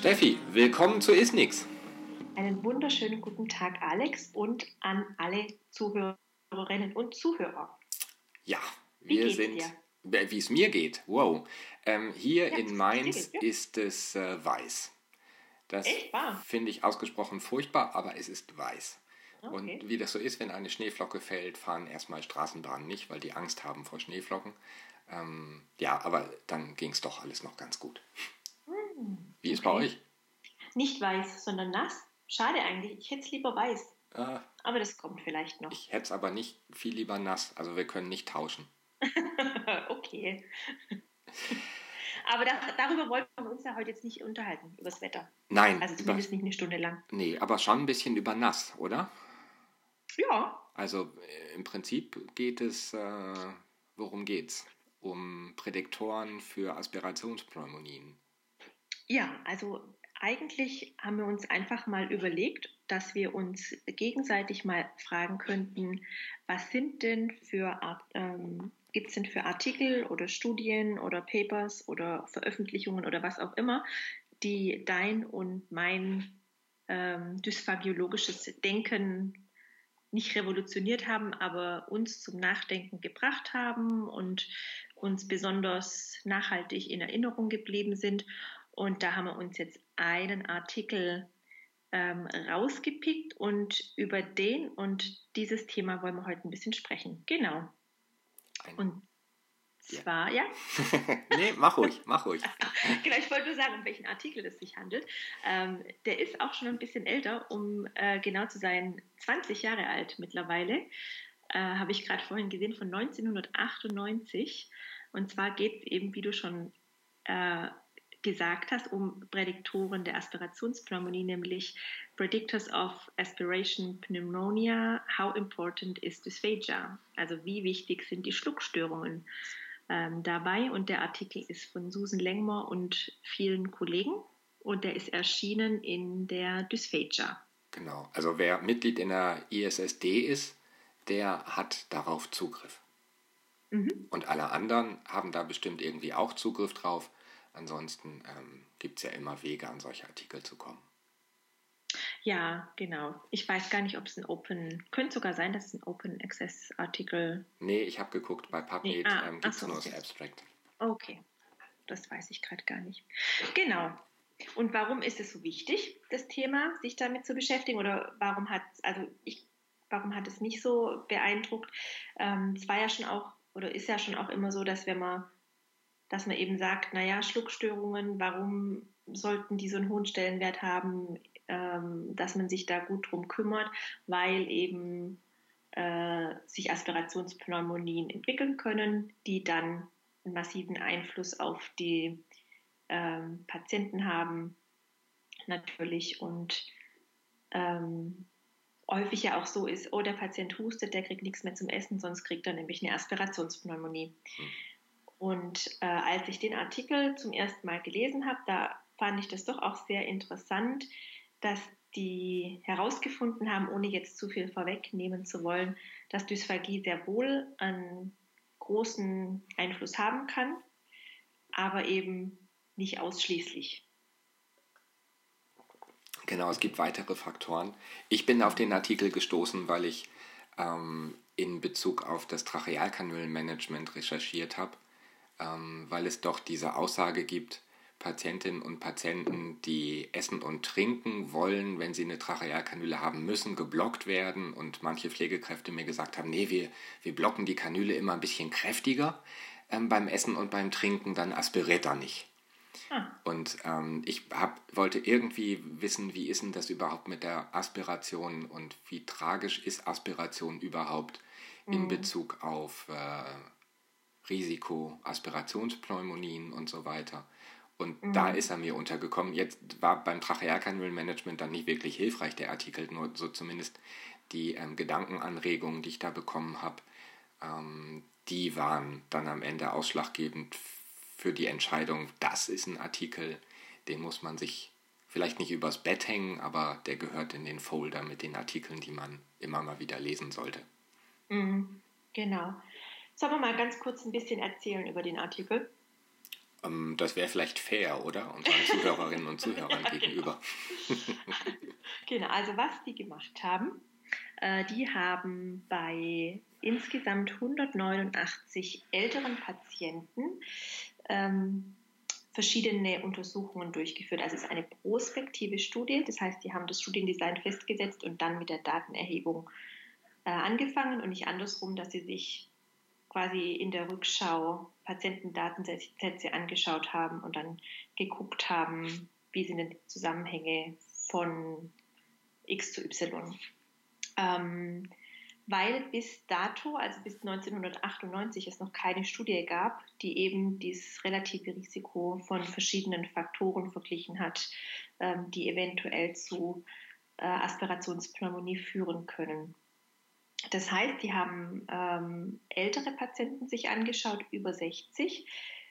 Steffi, 0.00 0.38
willkommen 0.52 1.02
zu 1.02 1.12
Isnix. 1.12 1.66
Einen 2.34 2.64
wunderschönen 2.64 3.20
guten 3.20 3.50
Tag, 3.50 3.82
Alex, 3.82 4.30
und 4.32 4.66
an 4.80 5.04
alle 5.18 5.46
Zuhörerinnen 5.72 6.94
und 6.94 7.14
Zuhörer. 7.14 7.78
Ja, 8.46 8.60
wir 9.02 9.30
sind, 9.30 9.62
wie 10.02 10.38
es 10.38 10.48
mir 10.48 10.70
geht. 10.70 11.02
Wow. 11.06 11.46
Ähm, 11.84 12.14
hier 12.16 12.48
ja, 12.48 12.56
in 12.56 12.78
Mainz 12.78 13.30
geht, 13.30 13.42
ja. 13.42 13.48
ist 13.50 13.76
es 13.76 14.16
äh, 14.16 14.42
weiß. 14.42 14.90
Das 15.68 15.86
finde 16.46 16.70
ich 16.70 16.82
ausgesprochen 16.82 17.42
furchtbar, 17.42 17.94
aber 17.94 18.16
es 18.16 18.30
ist 18.30 18.56
weiß. 18.56 18.98
Okay. 19.42 19.54
Und 19.54 19.88
wie 19.90 19.98
das 19.98 20.12
so 20.12 20.18
ist, 20.18 20.40
wenn 20.40 20.50
eine 20.50 20.70
Schneeflocke 20.70 21.20
fällt, 21.20 21.58
fahren 21.58 21.86
erstmal 21.86 22.22
Straßenbahnen 22.22 22.86
nicht, 22.86 23.10
weil 23.10 23.20
die 23.20 23.34
Angst 23.34 23.64
haben 23.64 23.84
vor 23.84 24.00
Schneeflocken. 24.00 24.54
Ähm, 25.10 25.60
ja, 25.78 26.02
aber 26.02 26.32
dann 26.46 26.74
ging 26.74 26.92
es 26.92 27.02
doch 27.02 27.20
alles 27.20 27.42
noch 27.42 27.58
ganz 27.58 27.78
gut. 27.78 28.00
Wie 29.42 29.50
ist 29.52 29.62
bei 29.62 29.70
euch? 29.70 29.98
Nicht 30.74 31.00
weiß, 31.00 31.44
sondern 31.44 31.70
nass. 31.70 32.00
Schade 32.26 32.60
eigentlich. 32.60 32.98
Ich 32.98 33.10
hätte 33.10 33.22
es 33.22 33.30
lieber 33.30 33.54
weiß. 33.54 33.96
Ah. 34.14 34.42
Aber 34.62 34.78
das 34.78 34.96
kommt 34.96 35.20
vielleicht 35.22 35.60
noch. 35.60 35.72
Ich 35.72 35.92
hätte 35.92 36.02
es 36.02 36.12
aber 36.12 36.30
nicht 36.30 36.60
viel 36.72 36.94
lieber 36.94 37.18
nass. 37.18 37.56
Also 37.56 37.76
wir 37.76 37.86
können 37.86 38.08
nicht 38.08 38.28
tauschen. 38.28 38.68
okay. 39.88 40.44
Aber 42.32 42.44
da, 42.44 42.52
darüber 42.76 43.08
wollten 43.08 43.28
wir 43.42 43.50
uns 43.50 43.64
ja 43.64 43.74
heute 43.74 43.90
jetzt 43.90 44.04
nicht 44.04 44.22
unterhalten, 44.22 44.74
über 44.78 44.90
das 44.90 45.00
Wetter. 45.00 45.28
Nein. 45.48 45.80
Also 45.80 45.96
zumindest 45.96 46.28
über, 46.28 46.36
nicht 46.36 46.44
eine 46.44 46.52
Stunde 46.52 46.76
lang. 46.76 47.02
Nee, 47.10 47.38
aber 47.38 47.58
schon 47.58 47.80
ein 47.80 47.86
bisschen 47.86 48.16
über 48.16 48.34
nass, 48.34 48.74
oder? 48.78 49.10
Ja. 50.16 50.60
Also 50.74 51.12
äh, 51.26 51.54
im 51.54 51.64
Prinzip 51.64 52.34
geht 52.34 52.60
es, 52.60 52.92
äh, 52.94 53.34
worum 53.96 54.24
geht's? 54.24 54.66
Um 55.00 55.54
Prädiktoren 55.56 56.40
für 56.40 56.76
Aspirationspneumonien. 56.76 58.16
Ja, 59.10 59.28
also 59.44 59.80
eigentlich 60.20 60.94
haben 60.98 61.18
wir 61.18 61.24
uns 61.24 61.50
einfach 61.50 61.88
mal 61.88 62.12
überlegt, 62.12 62.72
dass 62.86 63.12
wir 63.16 63.34
uns 63.34 63.76
gegenseitig 63.86 64.64
mal 64.64 64.88
fragen 64.98 65.38
könnten, 65.38 66.02
was 66.46 66.70
sind 66.70 67.02
denn 67.02 67.32
für 67.42 67.80
ähm, 68.14 68.70
gibt 68.92 69.08
es 69.08 69.14
denn 69.14 69.26
für 69.26 69.42
Artikel 69.42 70.04
oder 70.06 70.28
Studien 70.28 70.96
oder 71.00 71.22
Papers 71.22 71.88
oder 71.88 72.24
Veröffentlichungen 72.28 73.04
oder 73.04 73.20
was 73.20 73.40
auch 73.40 73.56
immer, 73.56 73.84
die 74.44 74.84
dein 74.84 75.26
und 75.26 75.72
mein 75.72 76.30
ähm, 76.86 77.42
dysphagiologisches 77.42 78.60
Denken 78.62 79.34
nicht 80.12 80.36
revolutioniert 80.36 81.08
haben, 81.08 81.34
aber 81.34 81.86
uns 81.90 82.22
zum 82.22 82.38
Nachdenken 82.38 83.00
gebracht 83.00 83.54
haben 83.54 84.08
und 84.08 84.46
uns 84.94 85.26
besonders 85.26 86.20
nachhaltig 86.24 86.90
in 86.90 87.00
Erinnerung 87.00 87.48
geblieben 87.48 87.96
sind 87.96 88.24
und 88.80 89.02
da 89.02 89.14
haben 89.14 89.26
wir 89.26 89.36
uns 89.36 89.58
jetzt 89.58 89.78
einen 89.96 90.46
Artikel 90.46 91.28
ähm, 91.92 92.26
rausgepickt 92.48 93.36
und 93.36 93.78
über 93.98 94.22
den 94.22 94.70
und 94.70 95.36
dieses 95.36 95.66
Thema 95.66 96.02
wollen 96.02 96.16
wir 96.16 96.24
heute 96.24 96.48
ein 96.48 96.50
bisschen 96.50 96.72
sprechen. 96.72 97.22
Genau. 97.26 97.68
Ein 98.64 98.78
und 98.78 99.02
zwar, 99.80 100.32
ja. 100.32 100.44
ja? 100.44 101.16
nee, 101.36 101.52
mach 101.58 101.76
ruhig, 101.76 102.00
mach 102.06 102.24
ruhig. 102.24 102.40
genau, 103.04 103.16
ich 103.18 103.30
wollte 103.30 103.48
nur 103.48 103.54
sagen, 103.54 103.74
um 103.74 103.84
welchen 103.84 104.06
Artikel 104.06 104.46
es 104.46 104.58
sich 104.58 104.74
handelt. 104.78 105.06
Ähm, 105.44 105.84
der 106.06 106.18
ist 106.18 106.40
auch 106.40 106.54
schon 106.54 106.68
ein 106.68 106.78
bisschen 106.78 107.04
älter, 107.04 107.50
um 107.50 107.86
äh, 107.96 108.18
genau 108.20 108.46
zu 108.46 108.58
sein, 108.58 109.02
20 109.18 109.60
Jahre 109.60 109.86
alt 109.88 110.18
mittlerweile. 110.18 110.86
Äh, 111.50 111.58
Habe 111.58 111.92
ich 111.92 112.06
gerade 112.06 112.22
vorhin 112.22 112.48
gesehen, 112.48 112.72
von 112.72 112.94
1998. 112.94 114.70
Und 115.12 115.30
zwar 115.30 115.54
geht 115.54 115.82
es 115.82 115.86
eben, 115.86 116.14
wie 116.14 116.22
du 116.22 116.32
schon 116.32 116.72
äh, 117.24 117.68
gesagt 118.22 118.70
hast, 118.70 118.92
um 118.92 119.26
Prädiktoren 119.30 120.04
der 120.04 120.16
Aspirationspneumonie, 120.16 121.24
nämlich 121.24 121.76
Predictors 122.16 122.70
of 122.72 123.10
Aspiration 123.16 124.00
Pneumonia, 124.00 125.02
how 125.16 125.34
important 125.34 125.98
is 125.98 126.20
dysphagia? 126.20 126.98
Also 127.16 127.44
wie 127.44 127.64
wichtig 127.64 128.06
sind 128.08 128.26
die 128.26 128.32
Schluckstörungen 128.32 129.24
ähm, 129.88 130.22
dabei? 130.22 130.70
Und 130.70 130.88
der 130.88 131.02
Artikel 131.02 131.44
ist 131.48 131.72
von 131.72 131.90
Susan 131.90 132.20
Lengmore 132.20 132.66
und 132.66 133.12
vielen 133.22 133.70
Kollegen 133.70 134.22
und 134.60 134.84
der 134.84 134.96
ist 134.96 135.08
erschienen 135.08 135.82
in 135.82 136.26
der 136.26 136.64
Dysphagia. 136.64 137.40
Genau, 137.70 138.08
also 138.12 138.36
wer 138.38 138.60
Mitglied 138.60 138.98
in 138.98 139.10
der 139.10 139.42
ISSD 139.50 140.20
ist, 140.20 140.56
der 141.08 141.44
hat 141.44 141.92
darauf 141.92 142.30
Zugriff. 142.30 142.80
Mhm. 143.70 144.08
Und 144.10 144.28
alle 144.28 144.50
anderen 144.50 144.98
haben 145.06 145.32
da 145.32 145.42
bestimmt 145.42 145.80
irgendwie 145.80 146.12
auch 146.12 146.34
Zugriff 146.34 146.74
drauf. 146.74 147.10
Ansonsten 147.52 148.22
ähm, 148.28 148.64
gibt 148.78 148.98
es 148.98 149.04
ja 149.04 149.10
immer 149.10 149.42
Wege, 149.42 149.68
an 149.68 149.80
solche 149.80 150.06
Artikel 150.06 150.42
zu 150.42 150.56
kommen. 150.56 150.78
Ja, 152.22 152.70
genau. 152.76 153.14
Ich 153.30 153.48
weiß 153.48 153.70
gar 153.70 153.82
nicht, 153.82 153.96
ob 153.96 154.06
es 154.06 154.16
ein 154.16 154.24
Open, 154.26 154.84
könnte 154.90 155.14
sogar 155.14 155.32
sein, 155.32 155.52
dass 155.52 155.66
es 155.66 155.74
ein 155.74 155.82
Open 155.84 156.20
Access 156.22 156.70
Artikel. 156.76 157.44
Nee, 157.58 157.82
ich 157.82 157.98
habe 157.98 158.10
geguckt, 158.10 158.50
bei 158.50 158.60
PubMed 158.60 158.84
nee, 158.84 159.04
ah, 159.04 159.28
ähm, 159.28 159.40
gibt 159.40 159.54
es 159.54 159.60
so, 159.60 159.66
nur 159.66 159.76
das 159.76 159.92
Abstract. 159.92 160.44
Okay, 160.78 161.20
das 161.86 162.10
weiß 162.10 162.30
ich 162.30 162.42
gerade 162.42 162.62
gar 162.64 162.80
nicht. 162.80 163.04
Genau. 163.54 163.90
Und 164.54 164.72
warum 164.72 165.02
ist 165.02 165.20
es 165.20 165.32
so 165.32 165.42
wichtig, 165.42 166.00
das 166.10 166.28
Thema, 166.28 166.72
sich 166.80 166.96
damit 166.96 167.26
zu 167.26 167.34
beschäftigen? 167.34 167.78
Oder 167.78 168.14
warum 168.18 168.48
hat 168.48 168.62
also 168.82 169.06
ich, 169.24 169.46
warum 169.90 170.14
hat 170.14 170.26
es 170.26 170.40
mich 170.40 170.62
so 170.62 171.04
beeindruckt? 171.08 171.70
Ähm, 172.18 172.54
es 172.56 172.68
war 172.68 172.80
ja 172.80 172.88
schon 172.88 173.06
auch, 173.06 173.32
oder 173.54 173.74
ist 173.74 173.88
ja 173.88 173.98
schon 173.98 174.14
auch 174.14 174.28
immer 174.28 174.52
so, 174.52 174.64
dass 174.64 174.86
wenn 174.86 174.98
man 174.98 175.24
dass 176.10 176.26
man 176.26 176.36
eben 176.36 176.58
sagt, 176.58 176.92
naja, 176.92 177.22
Schluckstörungen, 177.22 178.20
warum 178.20 178.82
sollten 179.06 179.56
die 179.56 179.68
so 179.68 179.78
einen 179.78 179.88
hohen 179.88 180.04
Stellenwert 180.04 180.60
haben, 180.60 181.18
ähm, 181.48 182.14
dass 182.14 182.34
man 182.34 182.48
sich 182.48 182.66
da 182.66 182.80
gut 182.80 183.10
drum 183.10 183.28
kümmert, 183.28 183.70
weil 184.06 184.50
eben 184.50 185.22
äh, 185.70 186.34
sich 186.46 186.70
Aspirationspneumonien 186.70 188.10
entwickeln 188.10 188.56
können, 188.56 189.12
die 189.26 189.44
dann 189.44 189.88
einen 190.24 190.34
massiven 190.34 190.76
Einfluss 190.76 191.38
auf 191.40 191.70
die 191.78 192.22
ähm, 192.88 193.44
Patienten 193.46 194.04
haben, 194.04 194.56
natürlich 195.46 196.20
und 196.20 196.66
ähm, 197.52 198.26
häufig 198.90 199.22
ja 199.22 199.40
auch 199.40 199.46
so 199.46 199.66
ist, 199.66 199.92
oh, 199.92 200.02
der 200.02 200.12
Patient 200.14 200.58
hustet, 200.58 200.94
der 200.94 201.02
kriegt 201.02 201.22
nichts 201.22 201.44
mehr 201.44 201.54
zum 201.54 201.68
Essen, 201.68 202.00
sonst 202.00 202.24
kriegt 202.24 202.46
er 202.46 202.52
nämlich 202.52 202.84
eine 202.84 202.94
Aspirationspneumonie. 202.94 204.08
Mhm. 204.08 204.44
Und 205.20 205.66
äh, 205.82 205.86
als 205.86 206.26
ich 206.28 206.38
den 206.38 206.54
Artikel 206.54 207.14
zum 207.16 207.34
ersten 207.34 207.66
Mal 207.66 207.82
gelesen 207.82 208.24
habe, 208.24 208.38
da 208.46 208.74
fand 208.96 209.20
ich 209.20 209.28
das 209.28 209.44
doch 209.44 209.58
auch 209.58 209.86
sehr 209.86 210.06
interessant, 210.06 210.86
dass 211.40 211.60
die 211.94 212.62
herausgefunden 212.64 213.52
haben, 213.52 213.68
ohne 213.68 213.88
jetzt 213.88 214.16
zu 214.16 214.30
viel 214.30 214.50
vorwegnehmen 214.50 215.26
zu 215.26 215.44
wollen, 215.44 215.76
dass 216.08 216.24
Dysphagie 216.24 216.82
sehr 216.82 217.06
wohl 217.06 217.46
einen 217.58 218.16
großen 218.60 219.44
Einfluss 219.58 219.98
haben 219.98 220.26
kann, 220.26 220.56
aber 221.52 221.84
eben 221.84 222.48
nicht 222.76 222.98
ausschließlich. 222.98 223.86
Genau, 226.24 226.50
es 226.50 226.60
gibt 226.60 226.78
weitere 226.78 227.14
Faktoren. 227.14 227.74
Ich 228.08 228.24
bin 228.24 228.40
auf 228.42 228.54
den 228.54 228.72
Artikel 228.72 229.10
gestoßen, 229.10 229.68
weil 229.68 229.84
ich 229.84 230.08
ähm, 230.56 231.14
in 231.36 231.60
Bezug 231.60 232.04
auf 232.08 232.26
das 232.26 232.44
Trachealkanülenmanagement 232.44 233.94
recherchiert 233.96 234.56
habe 234.56 234.78
ähm, 235.40 235.86
weil 235.88 236.06
es 236.06 236.20
doch 236.20 236.38
diese 236.38 236.76
Aussage 236.76 237.24
gibt, 237.24 237.62
Patientinnen 237.98 238.62
und 238.62 238.80
Patienten, 238.80 239.60
die 239.62 240.08
essen 240.12 240.40
und 240.42 240.64
trinken 240.64 241.32
wollen, 241.32 241.78
wenn 241.78 241.92
sie 241.92 242.04
eine 242.04 242.18
Trachealkanüle 242.18 243.00
haben, 243.00 243.26
müssen 243.26 243.56
geblockt 243.56 244.06
werden 244.06 244.54
und 244.54 244.82
manche 244.82 245.10
Pflegekräfte 245.10 245.70
mir 245.70 245.84
gesagt 245.84 246.16
haben, 246.16 246.30
nee, 246.30 246.48
wir, 246.48 246.70
wir 247.02 247.14
blocken 247.14 247.44
die 247.44 247.54
Kanüle 247.54 247.94
immer 247.94 248.14
ein 248.14 248.20
bisschen 248.20 248.48
kräftiger 248.50 249.22
ähm, 249.70 249.88
beim 249.88 250.08
Essen 250.08 250.34
und 250.36 250.50
beim 250.50 250.70
Trinken, 250.70 251.14
dann 251.14 251.32
aspiriert 251.32 251.84
er 251.84 251.94
nicht. 251.94 252.26
Ah. 252.88 253.06
Und 253.24 253.58
ähm, 253.64 254.02
ich 254.06 254.22
hab, 254.32 254.60
wollte 254.74 254.98
irgendwie 254.98 255.62
wissen, 255.64 256.14
wie 256.14 256.28
ist 256.28 256.42
denn 256.42 256.52
das 256.52 256.70
überhaupt 256.70 257.06
mit 257.06 257.22
der 257.22 257.54
Aspiration 257.54 258.46
und 258.46 258.76
wie 258.88 259.04
tragisch 259.04 259.60
ist 259.64 259.86
Aspiration 259.86 260.58
überhaupt 260.60 261.20
mhm. 261.66 261.74
in 261.74 261.88
Bezug 261.88 262.42
auf 262.42 262.86
äh, 262.88 263.24
Risiko, 264.30 264.98
Aspirationspneumonien 265.02 266.52
und 266.52 266.68
so 266.68 266.84
weiter. 266.84 267.26
Und 267.76 268.02
mhm. 268.02 268.12
da 268.12 268.30
ist 268.30 268.50
er 268.50 268.56
mir 268.56 268.74
untergekommen. 268.74 269.34
Jetzt 269.34 269.82
war 269.82 270.04
beim 270.04 270.20
Trachealkanülmanagement 270.20 271.40
dann 271.40 271.50
nicht 271.50 271.66
wirklich 271.66 271.96
hilfreich, 271.96 272.36
der 272.36 272.50
Artikel, 272.50 272.88
nur 272.90 273.10
so 273.14 273.28
zumindest 273.28 273.80
die 274.32 274.54
ähm, 274.54 274.76
Gedankenanregungen, 274.76 275.82
die 275.82 275.88
ich 275.90 275.98
da 275.98 276.10
bekommen 276.10 276.62
habe, 276.62 276.76
ähm, 277.42 278.04
die 278.28 278.54
waren 278.56 279.02
dann 279.10 279.28
am 279.28 279.42
Ende 279.42 279.72
ausschlaggebend 279.72 280.56
für 281.16 281.32
die 281.32 281.46
Entscheidung, 281.46 282.08
das 282.20 282.48
ist 282.48 282.66
ein 282.66 282.78
Artikel, 282.78 283.38
den 283.88 284.00
muss 284.00 284.22
man 284.22 284.38
sich 284.38 284.72
vielleicht 285.08 285.38
nicht 285.38 285.50
übers 285.50 285.82
Bett 285.82 286.06
hängen, 286.06 286.40
aber 286.40 286.80
der 286.86 286.96
gehört 286.96 287.34
in 287.34 287.44
den 287.44 287.58
Folder 287.58 288.02
mit 288.02 288.22
den 288.22 288.36
Artikeln, 288.36 288.80
die 288.80 288.92
man 288.92 289.20
immer 289.40 289.62
mal 289.62 289.80
wieder 289.80 289.98
lesen 289.98 290.30
sollte. 290.30 290.60
Mhm, 291.28 291.80
genau. 292.12 292.54
Sollen 293.20 293.32
wir 293.32 293.38
mal 293.38 293.54
ganz 293.54 293.78
kurz 293.78 294.06
ein 294.06 294.12
bisschen 294.12 294.40
erzählen 294.40 294.86
über 294.86 295.02
den 295.02 295.18
Artikel? 295.18 295.68
Um, 296.62 296.92
ähm, 296.92 296.96
das 296.96 297.16
wäre 297.16 297.28
vielleicht 297.28 297.58
fair, 297.58 298.02
oder? 298.06 298.34
Unseren 298.34 298.54
Zuhörerinnen 298.66 299.26
und 299.26 299.38
Zuhörern 299.42 299.82
ja, 299.84 299.90
genau. 299.90 300.00
gegenüber. 300.00 300.40
genau, 302.08 302.28
also 302.28 302.56
was 302.56 302.72
die 302.86 302.94
gemacht 302.94 303.42
haben, 303.42 303.72
äh, 304.40 304.64
die 304.64 304.88
haben 304.88 305.66
bei 305.68 306.40
insgesamt 306.62 307.32
189 307.32 308.84
älteren 308.90 309.36
Patienten 309.36 310.40
ähm, 311.10 311.76
verschiedene 312.32 313.02
Untersuchungen 313.02 313.70
durchgeführt. 313.70 314.22
Also 314.22 314.36
es 314.36 314.44
ist 314.44 314.50
eine 314.50 314.62
prospektive 314.62 315.58
Studie, 315.58 316.02
das 316.06 316.18
heißt, 316.22 316.42
die 316.42 316.54
haben 316.54 316.66
das 316.66 316.80
Studiendesign 316.80 317.36
festgesetzt 317.36 318.02
und 318.02 318.22
dann 318.22 318.38
mit 318.38 318.48
der 318.48 318.62
Datenerhebung 318.62 319.50
äh, 320.24 320.30
angefangen 320.30 321.02
und 321.02 321.10
nicht 321.10 321.26
andersrum, 321.26 321.76
dass 321.76 321.92
sie 321.92 322.00
sich 322.00 322.49
quasi 323.10 323.52
in 323.52 323.70
der 323.70 323.90
Rückschau 323.90 324.70
Patientendatensätze 324.84 326.32
angeschaut 326.32 326.92
haben 326.92 327.20
und 327.20 327.36
dann 327.36 327.60
geguckt 327.96 328.48
haben, 328.48 329.08
wie 329.32 329.44
sind 329.44 329.58
denn 329.58 329.70
die 329.70 329.86
Zusammenhänge 329.86 330.76
von 331.10 331.70
X 332.46 332.72
zu 332.72 332.84
Y. 332.84 333.38
Ähm, 334.16 334.88
weil 335.46 335.80
bis 335.90 336.24
dato, 336.26 336.76
also 336.76 337.00
bis 337.02 337.20
1998, 337.22 338.46
es 338.46 338.60
noch 338.60 338.72
keine 338.72 339.04
Studie 339.04 339.44
gab, 339.46 339.82
die 340.00 340.16
eben 340.18 340.60
dieses 340.60 341.02
relative 341.04 341.56
Risiko 341.56 342.18
von 342.18 342.44
verschiedenen 342.44 343.06
Faktoren 343.06 343.72
verglichen 343.72 344.20
hat, 344.20 344.48
ähm, 345.00 345.30
die 345.32 345.48
eventuell 345.48 346.14
zu 346.14 346.64
äh, 347.16 347.26
Aspirationspneumonie 347.26 348.58
führen 348.58 349.06
können. 349.06 349.56
Das 350.50 350.72
heißt, 350.72 351.02
die 351.02 351.12
haben 351.12 351.66
ähm, 351.70 352.40
ältere 352.48 352.92
Patienten 352.92 353.48
sich 353.48 353.68
angeschaut, 353.68 354.24
über 354.30 354.54
60. 354.54 355.26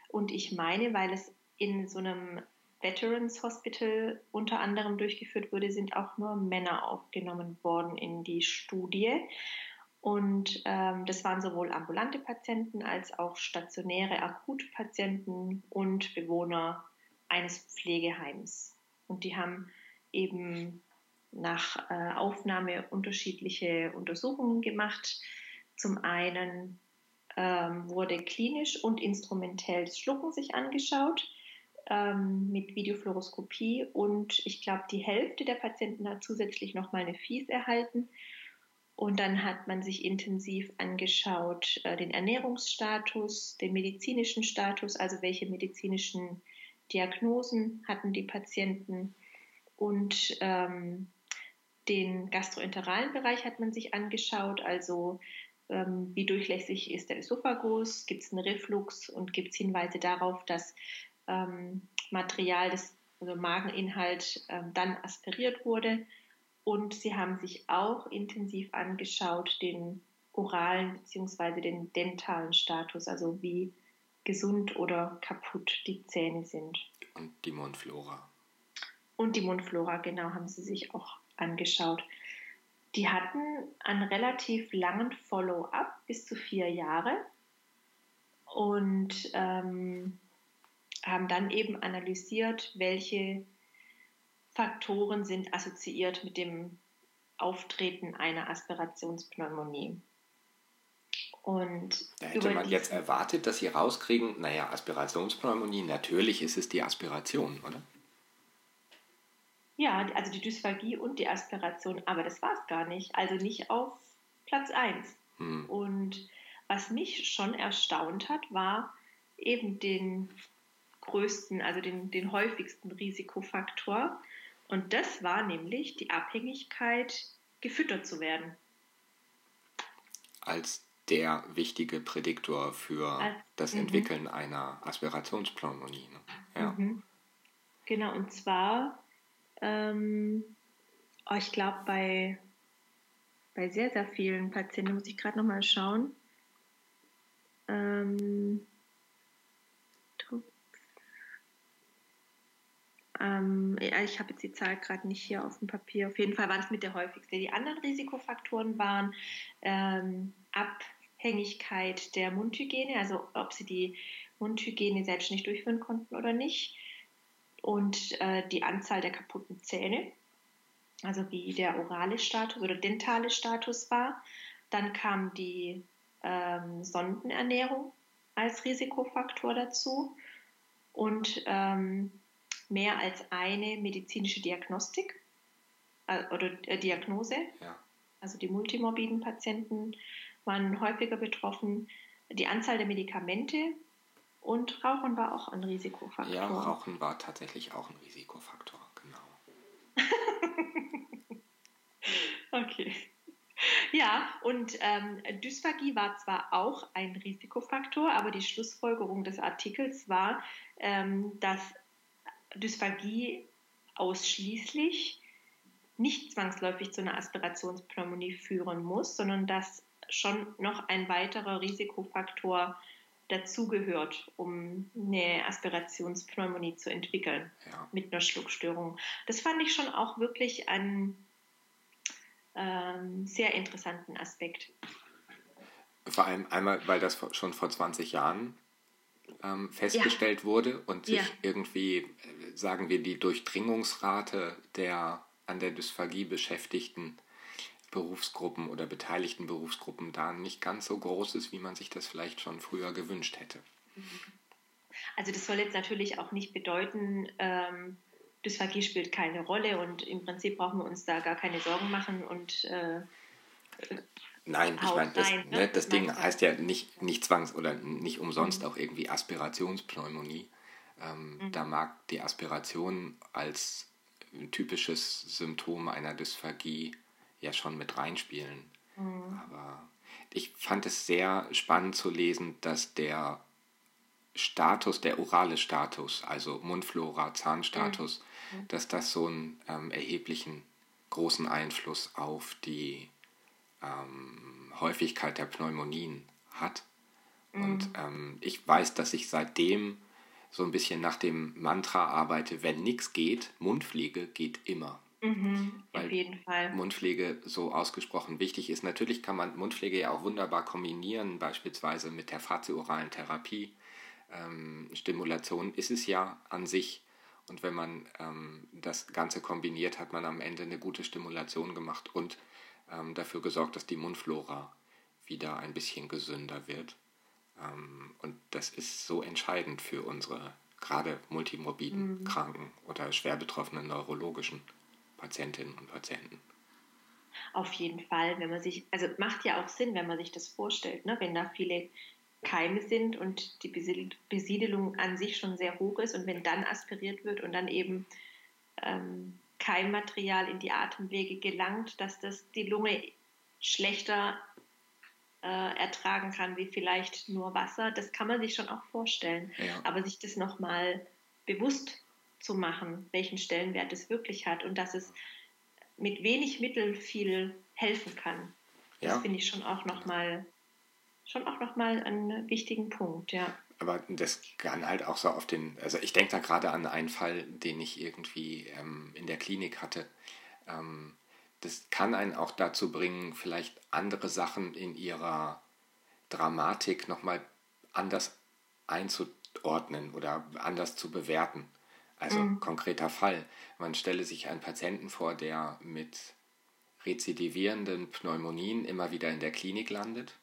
Und 0.09 0.31
ich 0.31 0.51
meine, 0.51 0.93
weil 0.93 1.11
es 1.11 1.33
in 1.57 1.87
so 1.87 1.99
einem 1.99 2.41
Veterans 2.81 3.43
Hospital 3.43 4.21
unter 4.31 4.59
anderem 4.59 4.97
durchgeführt 4.97 5.51
wurde, 5.51 5.71
sind 5.71 5.95
auch 5.95 6.17
nur 6.17 6.35
Männer 6.35 6.87
aufgenommen 6.87 7.57
worden 7.63 7.97
in 7.97 8.23
die 8.23 8.41
Studie. 8.41 9.21
Und 10.01 10.61
ähm, 10.65 11.05
das 11.05 11.23
waren 11.25 11.41
sowohl 11.41 11.73
ambulante 11.73 12.19
Patienten 12.19 12.83
als 12.83 13.17
auch 13.19 13.35
stationäre 13.35 14.21
Akutpatienten 14.21 15.63
und 15.69 16.15
Bewohner 16.15 16.85
eines 17.27 17.57
Pflegeheims. 17.57 18.77
Und 19.07 19.25
die 19.25 19.35
haben 19.35 19.69
eben 20.13 20.81
nach 21.31 21.89
äh, 21.89 22.13
Aufnahme 22.15 22.85
unterschiedliche 22.89 23.91
Untersuchungen 23.95 24.61
gemacht. 24.61 25.19
Zum 25.75 25.97
einen 25.99 26.79
ähm, 27.37 27.89
wurde 27.89 28.17
klinisch 28.23 28.83
und 28.83 29.01
instrumentell 29.01 29.85
das 29.85 29.99
Schlucken 29.99 30.31
sich 30.31 30.55
angeschaut 30.55 31.27
ähm, 31.89 32.49
mit 32.51 32.75
Videofluoroskopie 32.75 33.85
und 33.93 34.41
ich 34.45 34.61
glaube, 34.61 34.83
die 34.91 34.99
Hälfte 34.99 35.45
der 35.45 35.55
Patienten 35.55 36.07
hat 36.07 36.23
zusätzlich 36.23 36.73
nochmal 36.73 37.03
eine 37.03 37.15
Fies 37.15 37.49
erhalten. 37.49 38.09
Und 38.95 39.17
dann 39.17 39.45
hat 39.45 39.65
man 39.65 39.81
sich 39.81 40.03
intensiv 40.03 40.73
angeschaut 40.77 41.79
äh, 41.85 41.95
den 41.95 42.11
Ernährungsstatus, 42.11 43.55
den 43.55 43.71
medizinischen 43.71 44.43
Status, 44.43 44.97
also 44.97 45.21
welche 45.21 45.45
medizinischen 45.45 46.41
Diagnosen 46.91 47.81
hatten 47.87 48.11
die 48.11 48.23
Patienten 48.23 49.15
und 49.77 50.37
ähm, 50.41 51.07
den 51.89 52.29
gastroenteralen 52.29 53.11
Bereich 53.11 53.43
hat 53.43 53.59
man 53.59 53.73
sich 53.73 53.93
angeschaut, 53.93 54.61
also 54.61 55.19
ähm, 55.69 56.11
wie 56.15 56.25
durchlässig 56.25 56.91
ist 56.91 57.09
der 57.09 57.17
Esophagus, 57.17 58.05
gibt 58.05 58.23
es 58.23 58.31
einen 58.31 58.43
Reflux 58.43 59.09
und 59.09 59.33
gibt 59.33 59.49
es 59.49 59.57
Hinweise 59.57 59.99
darauf, 59.99 60.45
dass 60.45 60.75
ähm, 61.27 61.81
Material, 62.11 62.69
des, 62.69 62.95
also 63.19 63.35
Mageninhalt, 63.35 64.45
ähm, 64.49 64.71
dann 64.73 64.97
aspiriert 65.03 65.65
wurde. 65.65 66.05
Und 66.63 66.93
sie 66.93 67.15
haben 67.15 67.39
sich 67.39 67.67
auch 67.67 68.07
intensiv 68.07 68.73
angeschaut 68.73 69.57
den 69.61 70.01
oralen 70.33 70.93
bzw. 70.93 71.61
den 71.61 71.91
dentalen 71.93 72.53
Status, 72.53 73.07
also 73.07 73.41
wie 73.41 73.73
gesund 74.23 74.75
oder 74.75 75.17
kaputt 75.21 75.71
die 75.87 76.05
Zähne 76.05 76.45
sind. 76.45 76.77
Und 77.15 77.33
die 77.45 77.51
Mundflora. 77.51 78.29
Und 79.15 79.35
die 79.35 79.41
Mundflora, 79.41 79.97
genau, 79.97 80.29
haben 80.31 80.47
sie 80.47 80.61
sich 80.61 80.93
auch 80.93 81.18
angeschaut. 81.41 82.03
Die 82.95 83.07
hatten 83.07 83.39
einen 83.79 84.03
relativ 84.03 84.71
langen 84.73 85.11
Follow-up 85.11 86.05
bis 86.07 86.25
zu 86.25 86.35
vier 86.35 86.69
Jahre 86.69 87.15
und 88.45 89.29
ähm, 89.33 90.19
haben 91.05 91.27
dann 91.27 91.51
eben 91.51 91.81
analysiert, 91.81 92.73
welche 92.75 93.45
Faktoren 94.51 95.23
sind 95.23 95.53
assoziiert 95.53 96.23
mit 96.23 96.37
dem 96.37 96.79
Auftreten 97.37 98.15
einer 98.15 98.49
Aspirationspneumonie. 98.49 100.01
Und 101.41 102.09
da 102.19 102.27
hätte 102.27 102.51
man 102.51 102.67
jetzt 102.67 102.91
erwartet, 102.91 103.47
dass 103.47 103.59
Sie 103.59 103.67
rauskriegen, 103.67 104.41
naja, 104.41 104.69
Aspirationspneumonie, 104.71 105.83
natürlich 105.83 106.41
ist 106.41 106.57
es 106.57 106.69
die 106.69 106.83
Aspiration, 106.83 107.61
oder? 107.65 107.81
Ja, 109.79 110.05
also 110.13 110.29
die 110.29 110.41
Dysphagie 110.41 110.97
und 110.97 111.19
die 111.19 111.29
Aspiration, 111.29 112.03
aber 112.05 112.21
das 112.21 112.41
war 112.41 112.51
es 112.51 112.67
gar 112.67 112.85
nicht. 112.85 113.15
Also 113.15 113.35
nicht 113.35 113.69
auf 113.69 113.93
Platz 114.45 114.71
1. 114.71 115.15
Hm. 115.37 115.69
Und 115.69 116.27
was 116.67 116.89
mich 116.89 117.29
schon 117.29 117.53
erstaunt 117.53 118.27
hat, 118.27 118.41
war 118.49 118.93
eben 119.37 119.79
den 119.79 120.33
größten, 120.99 121.61
also 121.61 121.79
den, 121.79 122.11
den 122.11 122.33
häufigsten 122.33 122.91
Risikofaktor. 122.91 124.21
Und 124.67 124.91
das 124.91 125.23
war 125.23 125.43
nämlich 125.43 125.95
die 125.95 126.09
Abhängigkeit, 126.09 127.27
gefüttert 127.61 128.05
zu 128.05 128.19
werden. 128.19 128.57
Als 130.41 130.85
der 131.07 131.45
wichtige 131.53 132.01
Prädiktor 132.01 132.73
für 132.73 133.17
Als, 133.21 133.35
das 133.55 133.73
mhm. 133.75 133.79
Entwickeln 133.79 134.27
einer 134.27 134.85
Aspirationspneumonie. 134.85 136.09
Ne? 136.11 136.19
Ja. 136.61 136.71
Mhm. 136.73 137.01
Genau, 137.85 138.13
und 138.13 138.33
zwar 138.33 138.99
ähm, 139.61 140.43
oh, 141.29 141.35
ich 141.35 141.51
glaube, 141.51 141.79
bei, 141.85 142.37
bei 143.55 143.69
sehr, 143.69 143.89
sehr 143.89 144.05
vielen 144.05 144.51
Patienten 144.51 144.93
muss 144.93 145.07
ich 145.07 145.17
gerade 145.17 145.37
nochmal 145.37 145.63
schauen. 145.63 146.15
Ähm, 147.67 148.65
ähm, 153.19 153.77
ich 153.79 154.19
habe 154.19 154.31
jetzt 154.31 154.43
die 154.43 154.53
Zahl 154.53 154.77
gerade 154.77 155.07
nicht 155.07 155.21
hier 155.21 155.45
auf 155.45 155.59
dem 155.59 155.67
Papier. 155.67 156.07
Auf 156.07 156.17
jeden 156.17 156.33
Fall 156.33 156.49
war 156.49 156.57
das 156.57 156.71
mit 156.71 156.83
der 156.83 156.93
häufigste. 156.93 157.37
Die 157.37 157.51
anderen 157.51 157.77
Risikofaktoren 157.79 158.77
waren 158.77 159.13
ähm, 159.61 160.33
Abhängigkeit 160.51 162.15
der 162.15 162.31
Mundhygiene, 162.31 162.97
also 162.97 163.27
ob 163.33 163.53
sie 163.53 163.65
die 163.65 163.97
Mundhygiene 164.39 165.03
selbst 165.03 165.31
nicht 165.31 165.45
durchführen 165.45 165.79
konnten 165.79 166.15
oder 166.15 166.31
nicht 166.31 166.75
und 167.61 168.19
äh, 168.21 168.47
die 168.49 168.63
Anzahl 168.63 169.01
der 169.01 169.11
kaputten 169.11 169.61
Zähne, 169.61 170.11
also 171.03 171.29
wie 171.31 171.53
der 171.53 171.77
orale 171.79 172.17
Status 172.17 172.61
oder 172.61 172.75
dentale 172.75 173.29
Status 173.29 173.89
war. 173.91 174.21
Dann 174.69 174.93
kam 174.93 175.33
die 175.33 175.83
ähm, 176.23 176.83
Sondenernährung 176.83 177.91
als 178.35 178.65
Risikofaktor 178.65 179.53
dazu 179.53 180.15
und 180.93 181.41
ähm, 181.45 182.11
mehr 182.69 182.97
als 182.99 183.23
eine 183.31 183.77
medizinische 183.77 184.41
Diagnostik 184.41 185.21
äh, 186.07 186.23
oder 186.33 186.51
äh, 186.67 186.77
Diagnose. 186.77 187.35
Ja. 187.61 187.77
Also 188.21 188.37
die 188.37 188.47
multimorbiden 188.47 189.21
Patienten 189.21 189.95
waren 190.45 190.79
häufiger 190.79 191.17
betroffen. 191.17 191.87
Die 192.31 192.47
Anzahl 192.47 192.77
der 192.77 192.87
Medikamente 192.87 193.57
und 194.41 194.83
Rauchen 194.83 195.17
war 195.17 195.33
auch 195.33 195.49
ein 195.49 195.63
Risikofaktor. 195.63 196.33
Ja, 196.33 196.47
Rauchen 196.47 196.99
war 196.99 197.17
tatsächlich 197.17 197.73
auch 197.73 197.89
ein 197.89 197.95
Risikofaktor, 197.97 198.79
genau. 198.95 199.17
okay. 202.51 202.95
Ja, 203.91 204.29
und 204.43 204.77
ähm, 204.79 205.21
Dysphagie 205.41 205.95
war 205.95 206.17
zwar 206.17 206.53
auch 206.53 206.87
ein 206.93 207.15
Risikofaktor, 207.17 208.11
aber 208.11 208.31
die 208.31 208.41
Schlussfolgerung 208.41 209.23
des 209.23 209.39
Artikels 209.39 210.07
war, 210.07 210.41
ähm, 210.77 211.37
dass 211.39 211.59
Dysphagie 212.55 213.47
ausschließlich 213.95 215.21
nicht 215.97 216.31
zwangsläufig 216.31 216.93
zu 216.93 217.01
einer 217.01 217.17
Aspirationspneumonie 217.17 218.33
führen 218.33 218.83
muss, 218.83 219.17
sondern 219.17 219.45
dass 219.45 219.83
schon 220.07 220.55
noch 220.57 220.87
ein 220.87 221.09
weiterer 221.09 221.59
Risikofaktor 221.59 222.79
dazugehört, 223.29 224.29
um 224.35 224.89
eine 224.95 225.45
Aspirationspneumonie 225.47 226.75
zu 226.75 226.91
entwickeln 226.91 227.49
ja. 227.71 227.87
mit 227.91 228.11
einer 228.11 228.21
Schluckstörung. 228.21 228.97
Das 229.27 229.39
fand 229.39 229.61
ich 229.61 229.73
schon 229.73 229.87
auch 229.87 230.17
wirklich 230.17 230.67
einen 230.67 231.15
ähm, 232.55 233.25
sehr 233.25 233.53
interessanten 233.53 234.17
Aspekt. 234.17 234.71
Vor 236.07 236.25
allem 236.25 236.47
einmal, 236.49 236.85
weil 236.87 236.99
das 236.99 237.19
schon 237.31 237.53
vor 237.53 237.69
20 237.69 238.11
Jahren 238.11 238.57
ähm, 239.43 239.71
festgestellt 239.71 240.39
ja. 240.39 240.45
wurde 240.45 240.79
und 240.87 241.05
sich 241.05 241.17
ja. 241.17 241.23
irgendwie, 241.43 241.97
äh, 241.97 242.07
sagen 242.55 242.89
wir, 242.89 243.01
die 243.01 243.19
Durchdringungsrate 243.19 244.55
der 244.75 245.23
an 245.45 245.59
der 245.59 245.71
Dysphagie 245.71 246.25
beschäftigten 246.25 247.17
Berufsgruppen 247.91 248.69
oder 248.69 248.85
beteiligten 248.85 249.47
Berufsgruppen 249.47 250.11
da 250.11 250.33
nicht 250.33 250.61
ganz 250.61 250.85
so 250.85 250.97
groß 250.97 251.35
ist, 251.35 251.51
wie 251.51 251.59
man 251.59 251.75
sich 251.75 251.89
das 251.89 252.07
vielleicht 252.07 252.41
schon 252.41 252.59
früher 252.59 252.93
gewünscht 252.93 253.39
hätte. 253.39 253.59
Also 255.15 255.31
das 255.31 255.45
soll 255.45 255.57
jetzt 255.57 255.73
natürlich 255.73 256.19
auch 256.19 256.31
nicht 256.31 256.53
bedeuten, 256.53 257.27
ähm, 257.39 257.97
Dysphagie 258.45 258.81
spielt 258.81 259.11
keine 259.11 259.41
Rolle 259.41 259.79
und 259.79 260.01
im 260.03 260.23
Prinzip 260.23 260.57
brauchen 260.57 260.79
wir 260.79 260.85
uns 260.85 261.05
da 261.05 261.19
gar 261.19 261.35
keine 261.35 261.59
Sorgen 261.59 261.91
machen 261.91 262.23
und 262.23 262.63
äh, 262.65 263.01
Nein, 264.45 264.79
ich 264.81 264.95
meine, 264.95 265.11
das, 265.11 265.29
ne? 265.29 265.45
ne? 265.49 265.67
das 265.67 265.89
Ding 265.89 266.11
heißt 266.13 266.41
ja 266.41 266.53
nicht, 266.53 267.01
nicht 267.01 267.23
zwangs- 267.23 267.53
oder 267.53 267.75
nicht 267.75 268.19
umsonst 268.19 268.61
mhm. 268.61 268.67
auch 268.67 268.77
irgendwie 268.77 269.09
Aspirationspneumonie. 269.09 270.49
Ähm, 271.01 271.37
mhm. 271.37 271.51
Da 271.51 271.65
mag 271.65 272.07
die 272.07 272.21
Aspiration 272.21 273.15
als 273.31 273.87
typisches 274.51 275.21
Symptom 275.37 275.87
einer 275.87 276.13
Dysphagie 276.13 276.95
ja 277.41 277.53
schon 277.53 277.77
mit 277.77 277.97
reinspielen. 277.97 278.69
Mhm. 278.95 279.39
Aber 279.45 279.87
ich 280.31 280.51
fand 280.57 280.85
es 280.85 281.05
sehr 281.05 281.47
spannend 281.51 281.95
zu 281.95 282.09
lesen, 282.09 282.55
dass 282.61 282.93
der 282.93 283.39
Status, 284.35 285.01
der 285.01 285.19
orale 285.19 285.57
Status, 285.57 286.23
also 286.23 286.59
Mundflora, 286.63 287.33
Zahnstatus, 287.33 288.23
mhm. 288.51 288.67
dass 288.67 288.87
das 288.87 289.11
so 289.11 289.27
einen 289.27 289.59
ähm, 289.67 289.91
erheblichen 289.91 290.63
großen 291.09 291.47
Einfluss 291.47 292.11
auf 292.15 292.55
die 292.63 293.09
ähm, 293.81 294.71
Häufigkeit 294.79 295.37
der 295.37 295.45
Pneumonien 295.45 296.23
hat. 296.51 296.83
Mhm. 297.53 297.63
Und 297.63 297.89
ähm, 297.95 298.37
ich 298.41 298.65
weiß, 298.67 298.93
dass 298.93 299.13
ich 299.13 299.29
seitdem 299.29 299.97
so 300.51 300.63
ein 300.63 300.71
bisschen 300.71 301.01
nach 301.01 301.17
dem 301.17 301.53
Mantra 301.61 302.05
arbeite, 302.05 302.63
wenn 302.63 302.81
nichts 302.81 303.13
geht, 303.13 303.51
Mundpflege 303.59 304.27
geht 304.27 304.59
immer. 304.65 304.99
Mhm, 305.21 305.83
Weil 305.91 306.05
auf 306.05 306.11
jeden 306.11 306.39
Fall. 306.39 306.73
Mundpflege 306.73 307.41
so 307.43 307.73
ausgesprochen 307.73 308.39
wichtig 308.39 308.69
ist. 308.69 308.83
Natürlich 308.83 309.21
kann 309.21 309.35
man 309.35 309.57
Mundpflege 309.57 309.99
ja 309.99 310.11
auch 310.11 310.23
wunderbar 310.23 310.63
kombinieren, 310.63 311.39
beispielsweise 311.39 312.09
mit 312.09 312.31
der 312.31 312.39
fazioralen 312.39 313.11
Therapie. 313.11 313.75
Ähm, 314.31 314.89
Stimulation 314.93 315.73
ist 315.73 315.91
es 315.91 316.05
ja 316.05 316.39
an 316.49 316.65
sich. 316.65 317.03
Und 317.49 317.63
wenn 317.63 317.73
man 317.73 318.05
ähm, 318.19 318.67
das 318.71 319.07
Ganze 319.07 319.41
kombiniert, 319.41 319.99
hat 319.99 320.13
man 320.13 320.23
am 320.23 320.39
Ende 320.39 320.63
eine 320.63 320.79
gute 320.79 321.03
Stimulation 321.03 321.75
gemacht 321.75 322.15
und 322.15 322.37
ähm, 322.91 323.13
dafür 323.15 323.41
gesorgt, 323.41 323.75
dass 323.75 323.87
die 323.87 323.97
Mundflora 323.97 324.71
wieder 325.25 325.57
ein 325.57 325.73
bisschen 325.73 326.07
gesünder 326.07 326.67
wird. 326.67 326.95
Ähm, 327.59 328.15
und 328.19 328.35
das 328.51 328.69
ist 328.69 329.05
so 329.05 329.21
entscheidend 329.21 329.81
für 329.81 330.03
unsere 330.03 330.53
gerade 330.79 331.19
multimorbiden 331.29 332.19
mhm. 332.19 332.23
Kranken 332.23 332.71
oder 332.87 333.11
schwer 333.11 333.35
betroffenen 333.35 333.87
neurologischen 333.87 334.61
Patientinnen 335.19 335.77
und 335.77 335.91
Patienten. 335.91 336.39
Auf 337.53 337.71
jeden 337.73 337.99
Fall, 338.01 338.39
wenn 338.39 338.49
man 338.49 338.61
sich, 338.61 338.85
also 338.91 339.07
macht 339.17 339.45
ja 339.45 339.63
auch 339.63 339.67
Sinn, 339.67 339.93
wenn 339.95 340.07
man 340.07 340.17
sich 340.17 340.31
das 340.31 340.47
vorstellt, 340.47 341.05
ne? 341.05 341.17
wenn 341.19 341.35
da 341.35 341.49
viele 341.55 341.89
Keime 342.43 342.81
sind 342.81 343.17
und 343.17 343.63
die 343.63 343.67
Besiedelung 344.29 344.97
an 344.97 345.17
sich 345.17 345.37
schon 345.37 345.57
sehr 345.57 345.77
hoch 345.79 345.99
ist 345.99 346.15
und 346.15 346.25
wenn 346.25 346.43
dann 346.43 346.63
aspiriert 346.63 347.25
wird 347.25 347.41
und 347.41 347.51
dann 347.51 347.67
eben 347.67 348.05
ähm, 348.81 349.37
Keimmaterial 349.59 350.47
in 350.47 350.59
die 350.59 350.71
Atemwege 350.71 351.35
gelangt, 351.37 351.99
dass 351.99 352.19
das 352.19 352.49
die 352.51 352.63
Lunge 352.63 353.03
schlechter 353.59 354.39
äh, 355.41 355.77
ertragen 355.77 356.31
kann 356.31 356.55
wie 356.55 356.65
vielleicht 356.65 357.27
nur 357.29 357.53
Wasser. 357.53 357.91
Das 357.91 358.11
kann 358.11 358.27
man 358.27 358.39
sich 358.39 358.55
schon 358.55 358.69
auch 358.69 358.83
vorstellen. 358.85 359.51
Ja. 359.57 359.81
Aber 359.83 360.03
sich 360.03 360.19
das 360.19 360.37
nochmal 360.37 361.05
bewusst 361.45 362.01
zu 362.39 362.53
machen, 362.53 363.07
welchen 363.11 363.37
Stellenwert 363.37 363.91
es 363.93 364.09
wirklich 364.09 364.45
hat 364.45 364.63
und 364.63 364.77
dass 364.77 364.93
es 364.93 365.13
mit 365.97 366.23
wenig 366.23 366.59
Mitteln 366.59 366.95
viel 366.95 367.55
helfen 367.73 368.15
kann. 368.15 368.53
Das 369.01 369.13
ja. 369.13 369.19
finde 369.19 369.37
ich 369.37 369.47
schon 369.47 369.63
auch 369.63 369.85
nochmal 369.85 370.45
schon 371.29 371.47
auch 371.47 371.59
nochmal 371.59 372.01
einen 372.03 372.49
wichtigen 372.49 372.89
Punkt, 372.89 373.31
ja. 373.31 373.55
Aber 373.77 374.03
das 374.09 374.41
kann 374.57 374.85
halt 374.85 375.03
auch 375.03 375.15
so 375.15 375.29
auf 375.29 375.45
den, 375.45 375.77
also 375.81 375.99
ich 375.99 376.11
denke 376.11 376.31
da 376.31 376.39
gerade 376.39 376.71
an 376.71 376.85
einen 376.85 377.07
Fall, 377.07 377.43
den 377.43 377.79
ich 377.79 378.01
irgendwie 378.01 378.65
ähm, 378.67 379.11
in 379.13 379.27
der 379.27 379.37
Klinik 379.37 379.81
hatte. 379.81 380.07
Ähm, 380.67 381.15
das 381.61 381.87
kann 381.91 382.15
einen 382.15 382.33
auch 382.33 382.51
dazu 382.51 382.91
bringen, 382.91 383.35
vielleicht 383.35 383.79
andere 383.91 384.27
Sachen 384.27 384.73
in 384.73 384.95
ihrer 384.95 385.61
Dramatik 386.29 387.07
nochmal 387.07 387.41
anders 387.93 388.37
einzuordnen 388.87 390.13
oder 390.13 390.45
anders 390.55 390.95
zu 390.95 391.11
bewerten. 391.11 391.69
Also 392.19 392.39
mhm. 392.39 392.59
konkreter 392.59 393.09
Fall. 393.09 393.45
Man 393.79 393.95
stelle 393.95 394.23
sich 394.23 394.49
einen 394.49 394.59
Patienten 394.59 395.09
vor, 395.09 395.35
der 395.35 395.79
mit 395.81 396.35
rezidivierenden 397.05 398.11
Pneumonien 398.11 398.85
immer 398.85 399.11
wieder 399.11 399.29
in 399.29 399.39
der 399.39 399.51
Klinik 399.51 399.89
landet. 399.89 400.33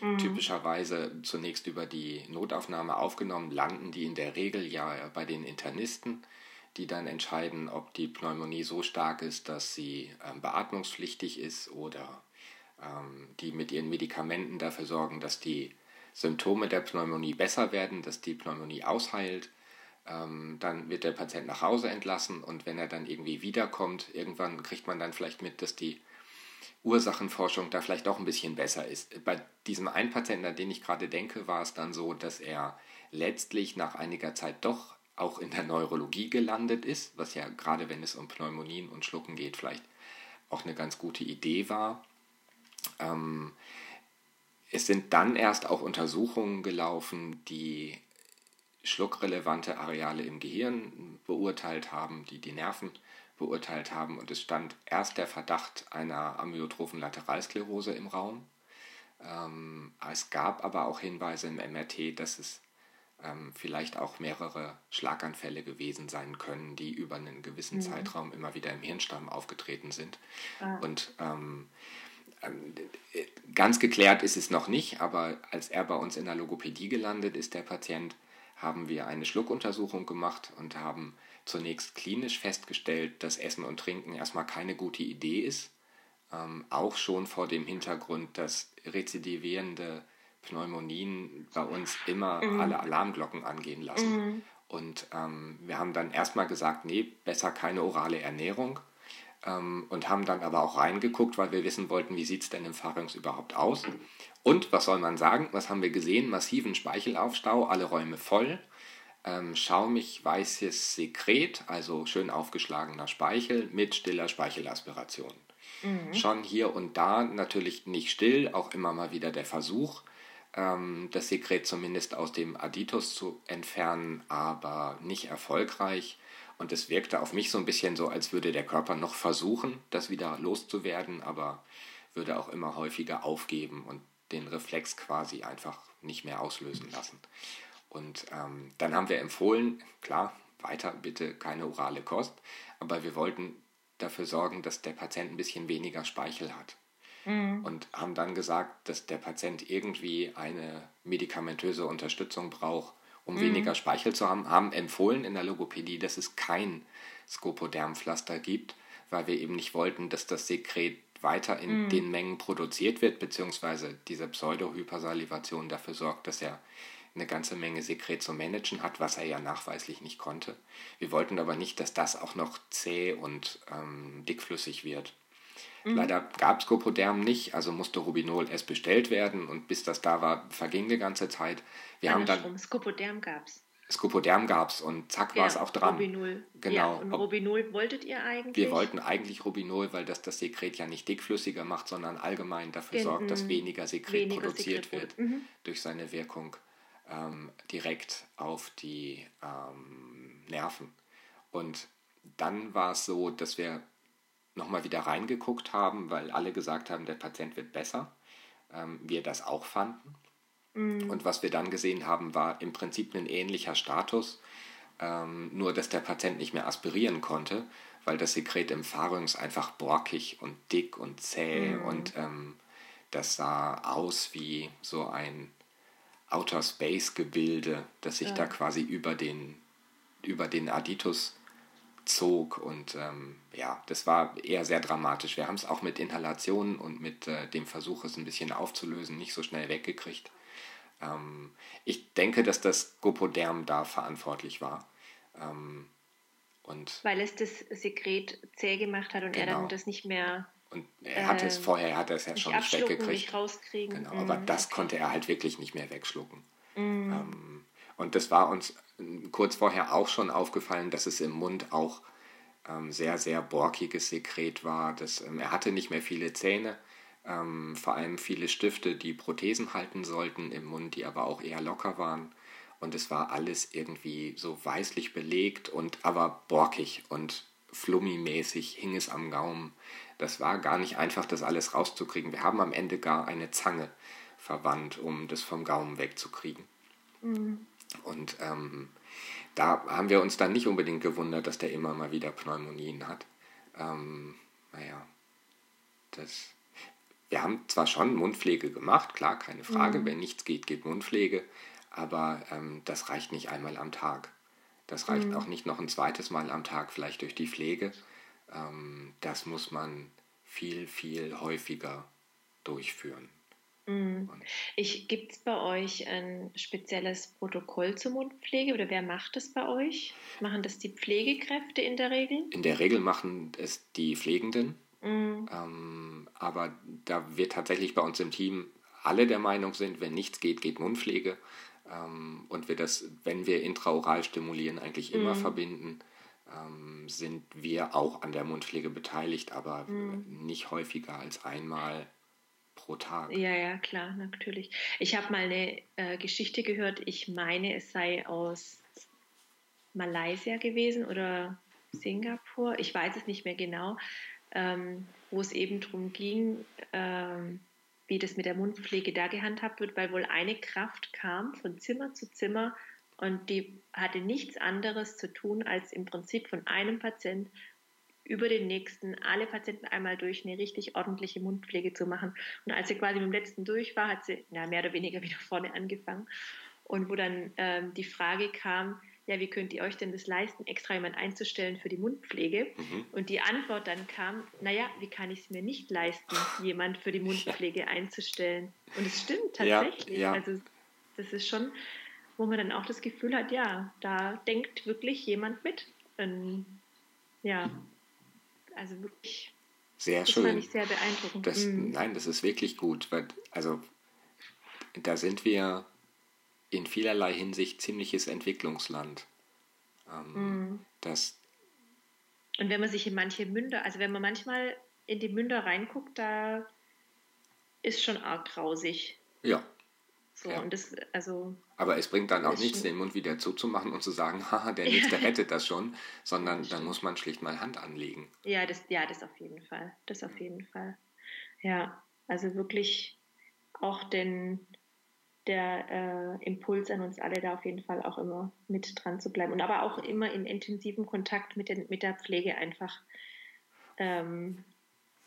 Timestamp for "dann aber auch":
100.24-100.76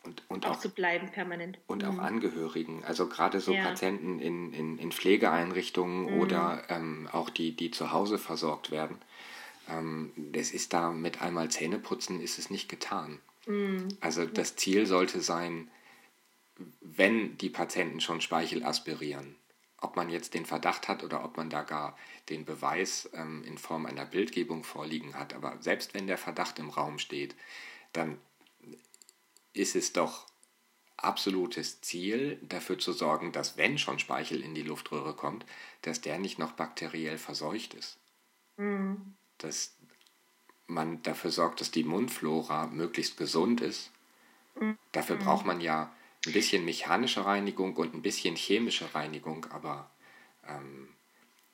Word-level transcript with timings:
und, 0.02 0.22
und 0.28 0.46
auch, 0.46 0.52
auch, 0.52 0.60
zu 0.60 0.70
bleiben 0.70 1.10
permanent. 1.10 1.58
Und 1.66 1.84
auch 1.84 1.92
mhm. 1.92 2.00
Angehörigen, 2.00 2.84
also 2.84 3.08
gerade 3.08 3.40
so 3.40 3.52
ja. 3.52 3.62
Patienten 3.62 4.18
in, 4.18 4.52
in, 4.52 4.78
in 4.78 4.92
Pflegeeinrichtungen 4.92 6.14
mhm. 6.14 6.20
oder 6.20 6.62
ähm, 6.68 7.08
auch 7.12 7.28
die, 7.28 7.54
die 7.54 7.70
zu 7.70 7.92
Hause 7.92 8.18
versorgt 8.18 8.70
werden. 8.70 8.96
Ähm, 9.68 10.12
das 10.16 10.52
ist 10.52 10.72
da 10.72 10.90
mit 10.90 11.20
einmal 11.20 11.50
Zähneputzen 11.50 12.20
ist 12.20 12.38
es 12.38 12.50
nicht 12.50 12.68
getan. 12.68 13.20
Mhm. 13.46 13.88
Also 14.00 14.24
das 14.24 14.56
Ziel 14.56 14.86
sollte 14.86 15.20
sein, 15.20 15.70
wenn 16.80 17.36
die 17.38 17.50
Patienten 17.50 18.00
schon 18.00 18.20
Speichel 18.20 18.64
aspirieren, 18.64 19.36
ob 19.80 19.96
man 19.96 20.08
jetzt 20.08 20.34
den 20.34 20.46
Verdacht 20.46 20.88
hat 20.88 21.04
oder 21.04 21.24
ob 21.24 21.36
man 21.36 21.50
da 21.50 21.62
gar 21.62 21.96
den 22.28 22.44
Beweis 22.44 23.10
ähm, 23.14 23.44
in 23.44 23.58
Form 23.58 23.86
einer 23.86 24.06
Bildgebung 24.06 24.64
vorliegen 24.64 25.14
hat, 25.14 25.34
aber 25.34 25.58
selbst 25.60 25.94
wenn 25.94 26.06
der 26.06 26.18
Verdacht 26.18 26.58
im 26.58 26.70
Raum 26.70 26.98
steht, 26.98 27.34
dann 27.92 28.18
ist 29.52 29.76
es 29.76 29.92
doch 29.92 30.26
absolutes 30.96 31.80
Ziel, 31.80 32.38
dafür 32.42 32.78
zu 32.78 32.92
sorgen, 32.92 33.32
dass 33.32 33.56
wenn 33.56 33.78
schon 33.78 33.98
Speichel 33.98 34.42
in 34.42 34.54
die 34.54 34.62
Luftröhre 34.62 35.14
kommt, 35.14 35.46
dass 35.82 36.00
der 36.00 36.18
nicht 36.18 36.38
noch 36.38 36.52
bakteriell 36.52 37.18
verseucht 37.18 37.74
ist. 37.74 37.98
Mhm. 38.56 39.14
Dass 39.38 39.76
man 40.66 41.02
dafür 41.02 41.30
sorgt, 41.30 41.60
dass 41.60 41.70
die 41.70 41.84
Mundflora 41.84 42.66
möglichst 42.66 43.16
gesund 43.16 43.60
ist. 43.60 43.90
Mhm. 44.54 44.78
Dafür 44.92 45.16
braucht 45.16 45.46
man 45.46 45.60
ja 45.60 45.92
ein 46.26 46.32
bisschen 46.32 46.64
mechanische 46.64 47.24
Reinigung 47.24 47.76
und 47.76 47.94
ein 47.94 48.02
bisschen 48.02 48.36
chemische 48.36 48.94
Reinigung, 48.94 49.46
aber 49.50 49.90
ähm, 50.46 50.88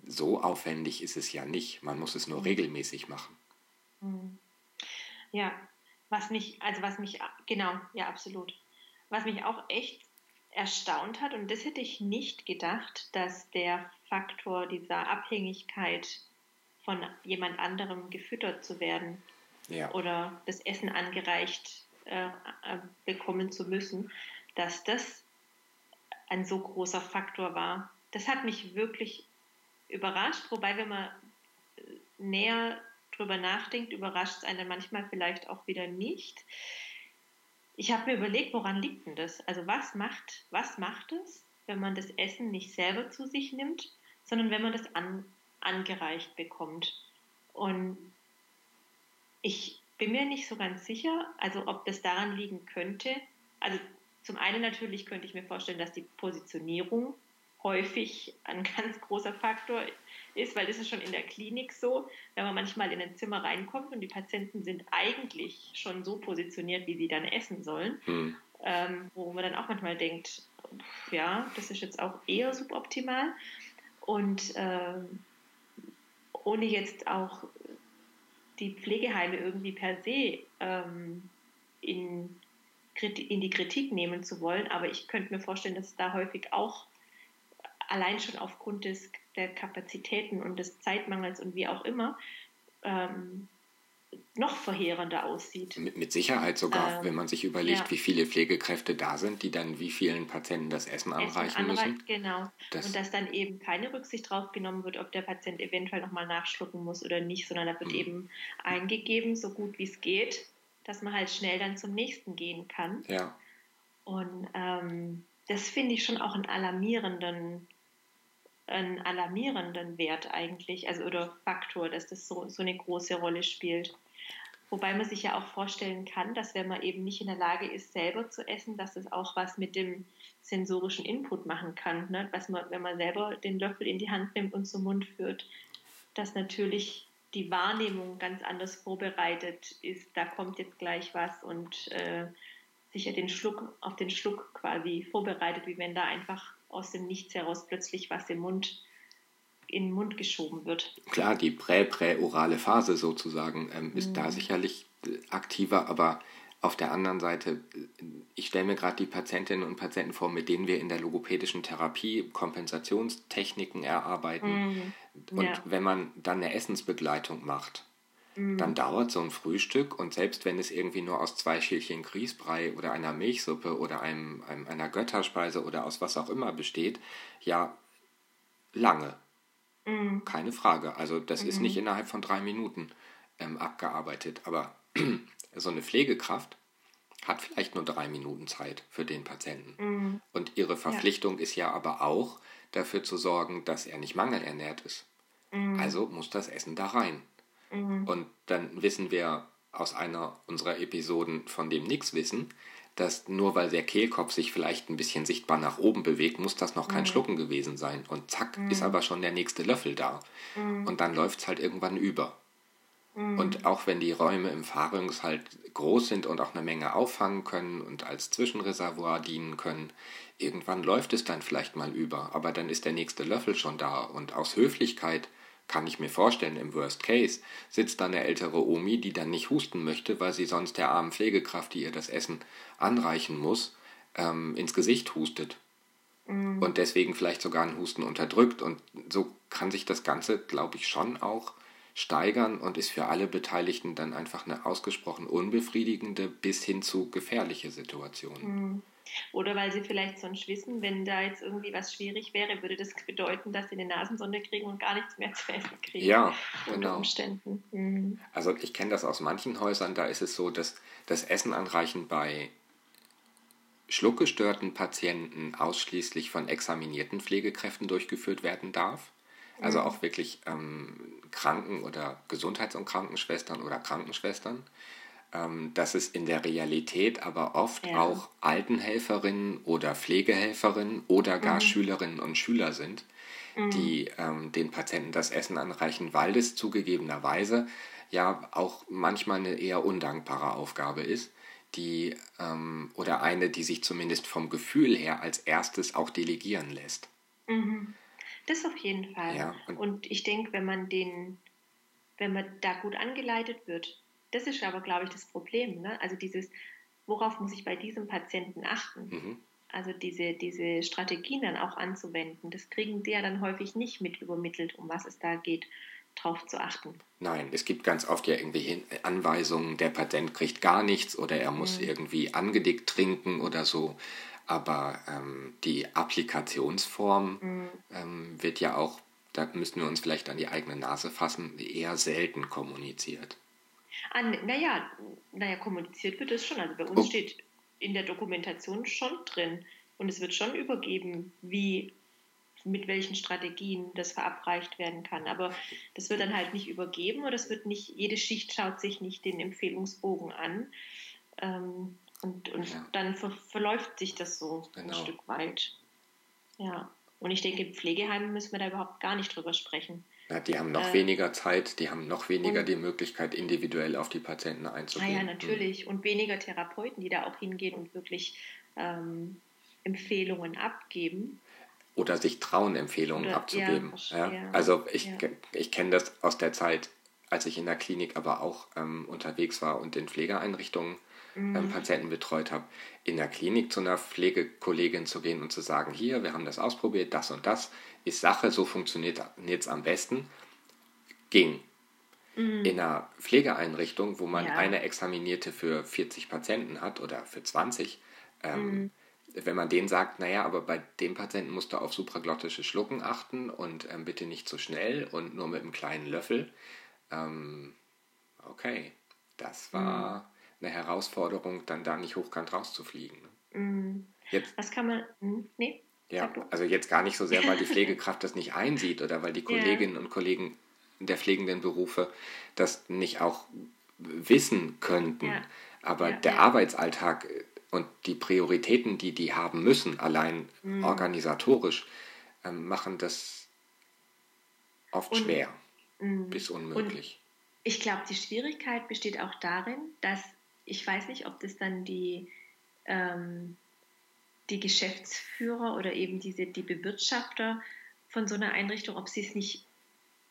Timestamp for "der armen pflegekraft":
230.78-231.74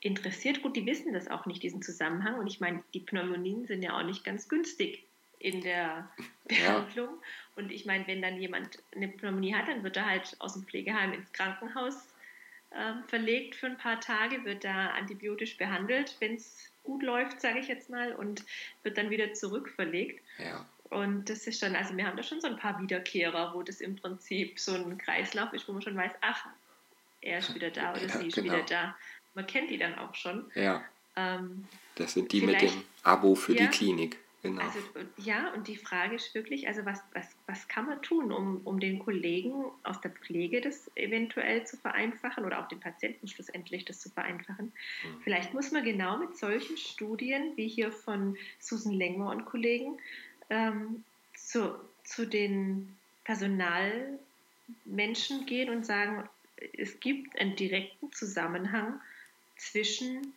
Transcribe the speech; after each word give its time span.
interessiert. 0.02 0.62
Gut, 0.62 0.76
die 0.76 0.86
wissen 0.86 1.14
das 1.14 1.28
auch 1.28 1.46
nicht, 1.46 1.64
diesen 1.64 1.82
Zusammenhang. 1.82 2.38
Und 2.38 2.48
ich 2.48 2.60
meine, 2.60 2.84
die 2.94 3.00
Pneumonien 3.00 3.66
sind 3.66 3.82
ja 3.82 3.98
auch 3.98 4.04
nicht 4.04 4.24
ganz 4.24 4.48
günstig 4.48 5.04
in 5.40 5.62
der 5.62 6.10
Behandlung. 6.46 7.10
Ja. 7.10 7.22
Und 7.56 7.72
ich 7.72 7.86
meine, 7.86 8.06
wenn 8.08 8.22
dann 8.22 8.40
jemand 8.40 8.80
eine 8.96 9.08
Pneumonie 9.08 9.56
hat, 9.56 9.68
dann 9.68 9.84
wird 9.84 9.98
er 9.98 10.06
halt 10.06 10.36
aus 10.40 10.54
dem 10.54 10.64
Pflegeheim 10.64 11.14
ins 11.14 11.32
Krankenhaus 11.34 11.96
äh, 12.72 12.94
verlegt 13.08 13.56
für 13.56 13.68
ein 13.68 13.78
paar 13.78 14.00
Tage, 14.00 14.44
wird 14.44 14.64
da 14.64 14.90
antibiotisch 14.90 15.58
behandelt, 15.58 16.16
wenn 16.20 16.36
es 16.36 16.72
gut 16.86 17.04
läuft, 17.04 17.42
sage 17.42 17.60
ich 17.60 17.68
jetzt 17.68 17.90
mal, 17.90 18.14
und 18.14 18.44
wird 18.84 18.98
dann 18.98 19.10
wieder 19.10 19.34
zurückverlegt. 19.34 20.24
Ja. 20.38 20.66
Und 20.90 21.30
das 21.30 21.48
ist 21.48 21.60
schon, 21.60 21.76
also 21.76 21.98
wir 21.98 22.06
haben 22.06 22.16
da 22.16 22.24
schon 22.24 22.40
so 22.40 22.48
ein 22.48 22.58
paar 22.58 22.80
Wiederkehrer, 22.82 23.54
wo 23.54 23.64
das 23.64 23.82
im 23.82 23.96
Prinzip 23.96 24.60
so 24.60 24.74
ein 24.74 24.98
Kreislauf 24.98 25.52
ist, 25.54 25.68
wo 25.68 25.74
man 25.74 25.82
schon 25.82 25.98
weiß, 25.98 26.12
ach, 26.22 26.46
er 27.22 27.40
ist 27.40 27.54
wieder 27.54 27.72
da 27.72 27.92
oder 27.96 28.06
ja, 28.06 28.18
sie 28.20 28.28
ist 28.28 28.36
genau. 28.36 28.54
wieder 28.54 28.64
da. 28.64 28.98
Man 29.34 29.48
kennt 29.48 29.70
die 29.70 29.78
dann 29.78 29.98
auch 29.98 30.14
schon. 30.16 30.50
Ja. 30.56 30.84
Ähm, 31.16 31.66
das 31.96 32.14
sind 32.14 32.32
die 32.32 32.42
mit 32.42 32.62
dem 32.62 32.84
Abo 33.04 33.36
für 33.36 33.54
ja, 33.54 33.66
die 33.66 33.78
Klinik. 33.78 34.18
Genau. 34.46 34.62
Also 34.62 34.80
ja, 35.18 35.52
und 35.54 35.68
die 35.68 35.76
Frage 35.76 36.16
ist 36.18 36.36
wirklich, 36.36 36.68
also 36.68 36.86
was, 36.86 37.02
was, 37.14 37.26
was 37.48 37.68
kann 37.68 37.88
man 37.88 38.04
tun, 38.04 38.32
um, 38.32 38.62
um 38.64 38.80
den 38.80 39.00
Kollegen 39.00 39.66
aus 39.82 40.00
der 40.02 40.12
Pflege 40.12 40.62
das 40.62 40.92
eventuell 40.96 41.66
zu 41.66 41.78
vereinfachen 41.78 42.46
oder 42.46 42.60
auch 42.60 42.68
den 42.68 42.80
Patienten 42.80 43.28
schlussendlich 43.28 43.86
das 43.86 44.02
zu 44.02 44.12
vereinfachen? 44.12 44.68
Mhm. 44.68 45.22
Vielleicht 45.24 45.56
muss 45.56 45.72
man 45.72 45.84
genau 45.84 46.20
mit 46.20 46.38
solchen 46.38 46.78
Studien, 46.78 47.54
wie 47.56 47.68
hier 47.68 47.92
von 47.92 48.38
Susan 48.60 48.94
Lengmer 48.94 49.32
und 49.32 49.46
Kollegen, 49.46 49.98
ähm, 50.52 51.04
zu, 51.34 51.80
zu 52.04 52.28
den 52.28 52.96
Personalmenschen 53.24 55.48
gehen 55.48 55.72
und 55.72 55.88
sagen, 55.88 56.30
es 56.78 57.00
gibt 57.00 57.40
einen 57.40 57.56
direkten 57.56 58.12
Zusammenhang 58.12 59.02
zwischen 59.58 60.35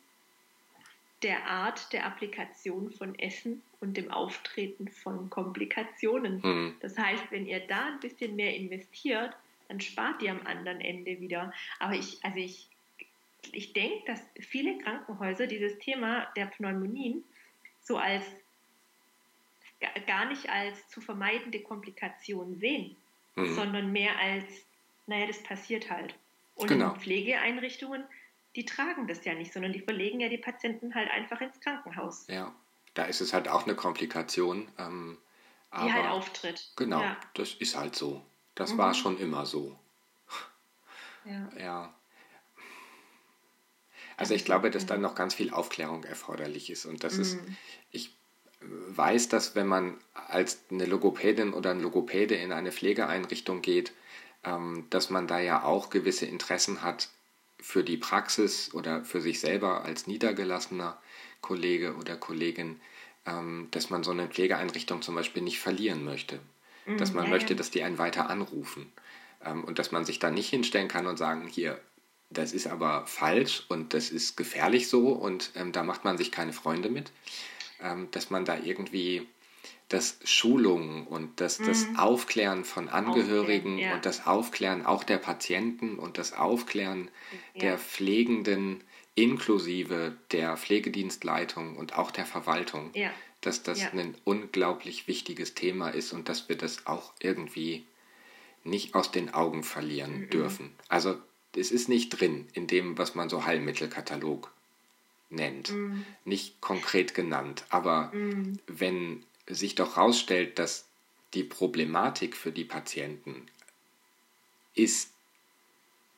der 1.23 1.45
Art 1.47 1.91
der 1.91 2.05
Applikation 2.05 2.91
von 2.91 3.17
Essen 3.19 3.61
und 3.81 3.97
dem 3.97 4.11
Auftreten 4.11 4.87
von 4.87 5.29
Komplikationen. 5.29 6.41
Mhm. 6.41 6.75
Das 6.79 6.97
heißt, 6.97 7.23
wenn 7.31 7.45
ihr 7.45 7.59
da 7.61 7.87
ein 7.87 7.99
bisschen 7.99 8.35
mehr 8.35 8.55
investiert, 8.55 9.35
dann 9.67 9.81
spart 9.81 10.21
ihr 10.21 10.31
am 10.31 10.45
anderen 10.45 10.81
Ende 10.81 11.19
wieder. 11.19 11.53
Aber 11.79 11.93
ich, 11.93 12.23
also 12.23 12.37
ich, 12.37 12.67
ich 13.51 13.73
denke, 13.73 14.05
dass 14.05 14.21
viele 14.39 14.77
Krankenhäuser 14.79 15.47
dieses 15.47 15.77
Thema 15.79 16.27
der 16.35 16.45
Pneumonien 16.45 17.23
so 17.81 17.97
als 17.97 18.25
gar 20.07 20.25
nicht 20.25 20.49
als 20.49 20.89
zu 20.89 20.99
vermeidende 20.99 21.61
Komplikation 21.61 22.57
sehen, 22.59 22.95
mhm. 23.35 23.53
sondern 23.55 23.91
mehr 23.91 24.17
als 24.19 24.45
naja, 25.09 25.25
das 25.25 25.41
passiert 25.43 25.89
halt. 25.89 26.15
Und 26.55 26.67
genau. 26.67 26.93
in 26.93 26.99
Pflegeeinrichtungen, 26.99 28.03
die 28.55 28.65
tragen 28.65 29.07
das 29.07 29.25
ja 29.25 29.33
nicht, 29.33 29.53
sondern 29.53 29.73
die 29.73 29.81
verlegen 29.81 30.19
ja 30.19 30.29
die 30.29 30.37
Patienten 30.37 30.95
halt 30.95 31.09
einfach 31.11 31.39
ins 31.41 31.59
Krankenhaus. 31.59 32.25
Ja, 32.27 32.53
da 32.93 33.05
ist 33.05 33.21
es 33.21 33.33
halt 33.33 33.47
auch 33.47 33.65
eine 33.65 33.75
Komplikation. 33.75 34.67
Ähm, 34.77 35.17
die 35.71 35.93
halt 35.93 36.07
auftritt. 36.07 36.71
Genau, 36.75 37.01
ja. 37.01 37.17
das 37.35 37.53
ist 37.53 37.77
halt 37.77 37.95
so. 37.95 38.23
Das 38.55 38.73
mhm. 38.73 38.77
war 38.79 38.93
schon 38.93 39.19
immer 39.19 39.45
so. 39.45 39.77
Ja. 41.25 41.49
ja. 41.59 41.93
Also 44.17 44.33
ich 44.33 44.45
glaube, 44.45 44.71
dass 44.71 44.85
da 44.85 44.97
noch 44.97 45.15
ganz 45.15 45.33
viel 45.33 45.51
Aufklärung 45.51 46.03
erforderlich 46.03 46.69
ist 46.69 46.85
und 46.85 47.03
das 47.03 47.15
mhm. 47.15 47.21
ist, 47.21 47.39
ich 47.91 48.15
weiß, 48.61 49.29
dass 49.29 49.55
wenn 49.55 49.67
man 49.67 49.97
als 50.13 50.59
eine 50.71 50.85
Logopädin 50.85 51.53
oder 51.53 51.71
ein 51.71 51.81
Logopäde 51.81 52.35
in 52.35 52.51
eine 52.51 52.71
Pflegeeinrichtung 52.71 53.61
geht, 53.61 53.93
ähm, 54.43 54.87
dass 54.89 55.09
man 55.09 55.27
da 55.27 55.39
ja 55.39 55.63
auch 55.63 55.89
gewisse 55.89 56.25
Interessen 56.25 56.81
hat 56.81 57.09
für 57.61 57.83
die 57.83 57.97
Praxis 57.97 58.73
oder 58.73 59.03
für 59.03 59.21
sich 59.21 59.39
selber 59.39 59.83
als 59.85 60.07
niedergelassener 60.07 60.97
Kollege 61.41 61.95
oder 61.95 62.15
Kollegin, 62.15 62.79
ähm, 63.25 63.67
dass 63.71 63.89
man 63.89 64.03
so 64.03 64.11
eine 64.11 64.27
Pflegeeinrichtung 64.27 65.01
zum 65.01 65.15
Beispiel 65.15 65.43
nicht 65.43 65.59
verlieren 65.59 66.03
möchte. 66.03 66.39
Mhm, 66.85 66.97
dass 66.97 67.13
man 67.13 67.25
ja, 67.25 67.29
möchte, 67.31 67.55
dass 67.55 67.71
die 67.71 67.83
einen 67.83 67.97
weiter 67.97 68.29
anrufen. 68.29 68.91
Ähm, 69.43 69.63
und 69.63 69.79
dass 69.79 69.91
man 69.91 70.05
sich 70.05 70.19
da 70.19 70.31
nicht 70.31 70.49
hinstellen 70.49 70.87
kann 70.87 71.07
und 71.07 71.17
sagen, 71.17 71.47
hier, 71.47 71.79
das 72.29 72.53
ist 72.53 72.67
aber 72.67 73.05
falsch 73.07 73.65
und 73.69 73.93
das 73.93 74.09
ist 74.09 74.37
gefährlich 74.37 74.87
so 74.87 75.09
und 75.09 75.51
ähm, 75.55 75.71
da 75.71 75.83
macht 75.83 76.03
man 76.03 76.17
sich 76.17 76.31
keine 76.31 76.53
Freunde 76.53 76.89
mit. 76.89 77.11
Dass 78.11 78.29
man 78.29 78.43
da 78.43 78.57
irgendwie 78.57 79.25
das 79.89 80.19
Schulungen 80.23 81.07
und 81.07 81.41
das, 81.41 81.57
das 81.57 81.87
mhm. 81.87 81.95
Aufklären 81.97 82.63
von 82.63 82.89
Angehörigen 82.89 83.73
Aufklären, 83.73 83.77
ja. 83.77 83.95
und 83.95 84.05
das 84.05 84.27
Aufklären 84.27 84.85
auch 84.85 85.03
der 85.03 85.17
Patienten 85.17 85.97
und 85.97 86.17
das 86.17 86.33
Aufklären 86.33 87.09
ja. 87.55 87.61
der 87.61 87.77
Pflegenden 87.79 88.83
inklusive 89.15 90.15
der 90.31 90.55
Pflegedienstleitung 90.57 91.75
und 91.75 91.97
auch 91.97 92.11
der 92.11 92.25
Verwaltung, 92.25 92.91
ja. 92.93 93.11
dass 93.41 93.63
das 93.63 93.81
ein 93.91 94.15
unglaublich 94.23 95.07
wichtiges 95.07 95.55
Thema 95.55 95.89
ist 95.89 96.13
und 96.13 96.29
dass 96.29 96.47
wir 96.49 96.55
das 96.55 96.85
auch 96.85 97.13
irgendwie 97.19 97.83
nicht 98.63 98.93
aus 98.93 99.11
den 99.11 99.33
Augen 99.33 99.63
verlieren 99.63 100.21
mhm. 100.21 100.29
dürfen. 100.29 100.75
Also 100.87 101.17
es 101.55 101.71
ist 101.71 101.89
nicht 101.89 102.09
drin 102.09 102.47
in 102.53 102.67
dem, 102.67 102.97
was 102.97 103.15
man 103.15 103.27
so 103.29 103.45
Heilmittelkatalog 103.45 104.51
nennt. 105.29 105.71
Mhm. 105.71 106.05
Nicht 106.25 106.61
konkret 106.61 107.13
genannt. 107.13 107.65
Aber 107.69 108.11
mhm. 108.13 108.59
wenn 108.67 109.23
sich 109.49 109.75
doch 109.75 109.95
herausstellt, 109.95 110.59
dass 110.59 110.85
die 111.33 111.43
Problematik 111.43 112.35
für 112.35 112.51
die 112.51 112.65
Patienten 112.65 113.45
ist, 114.73 115.11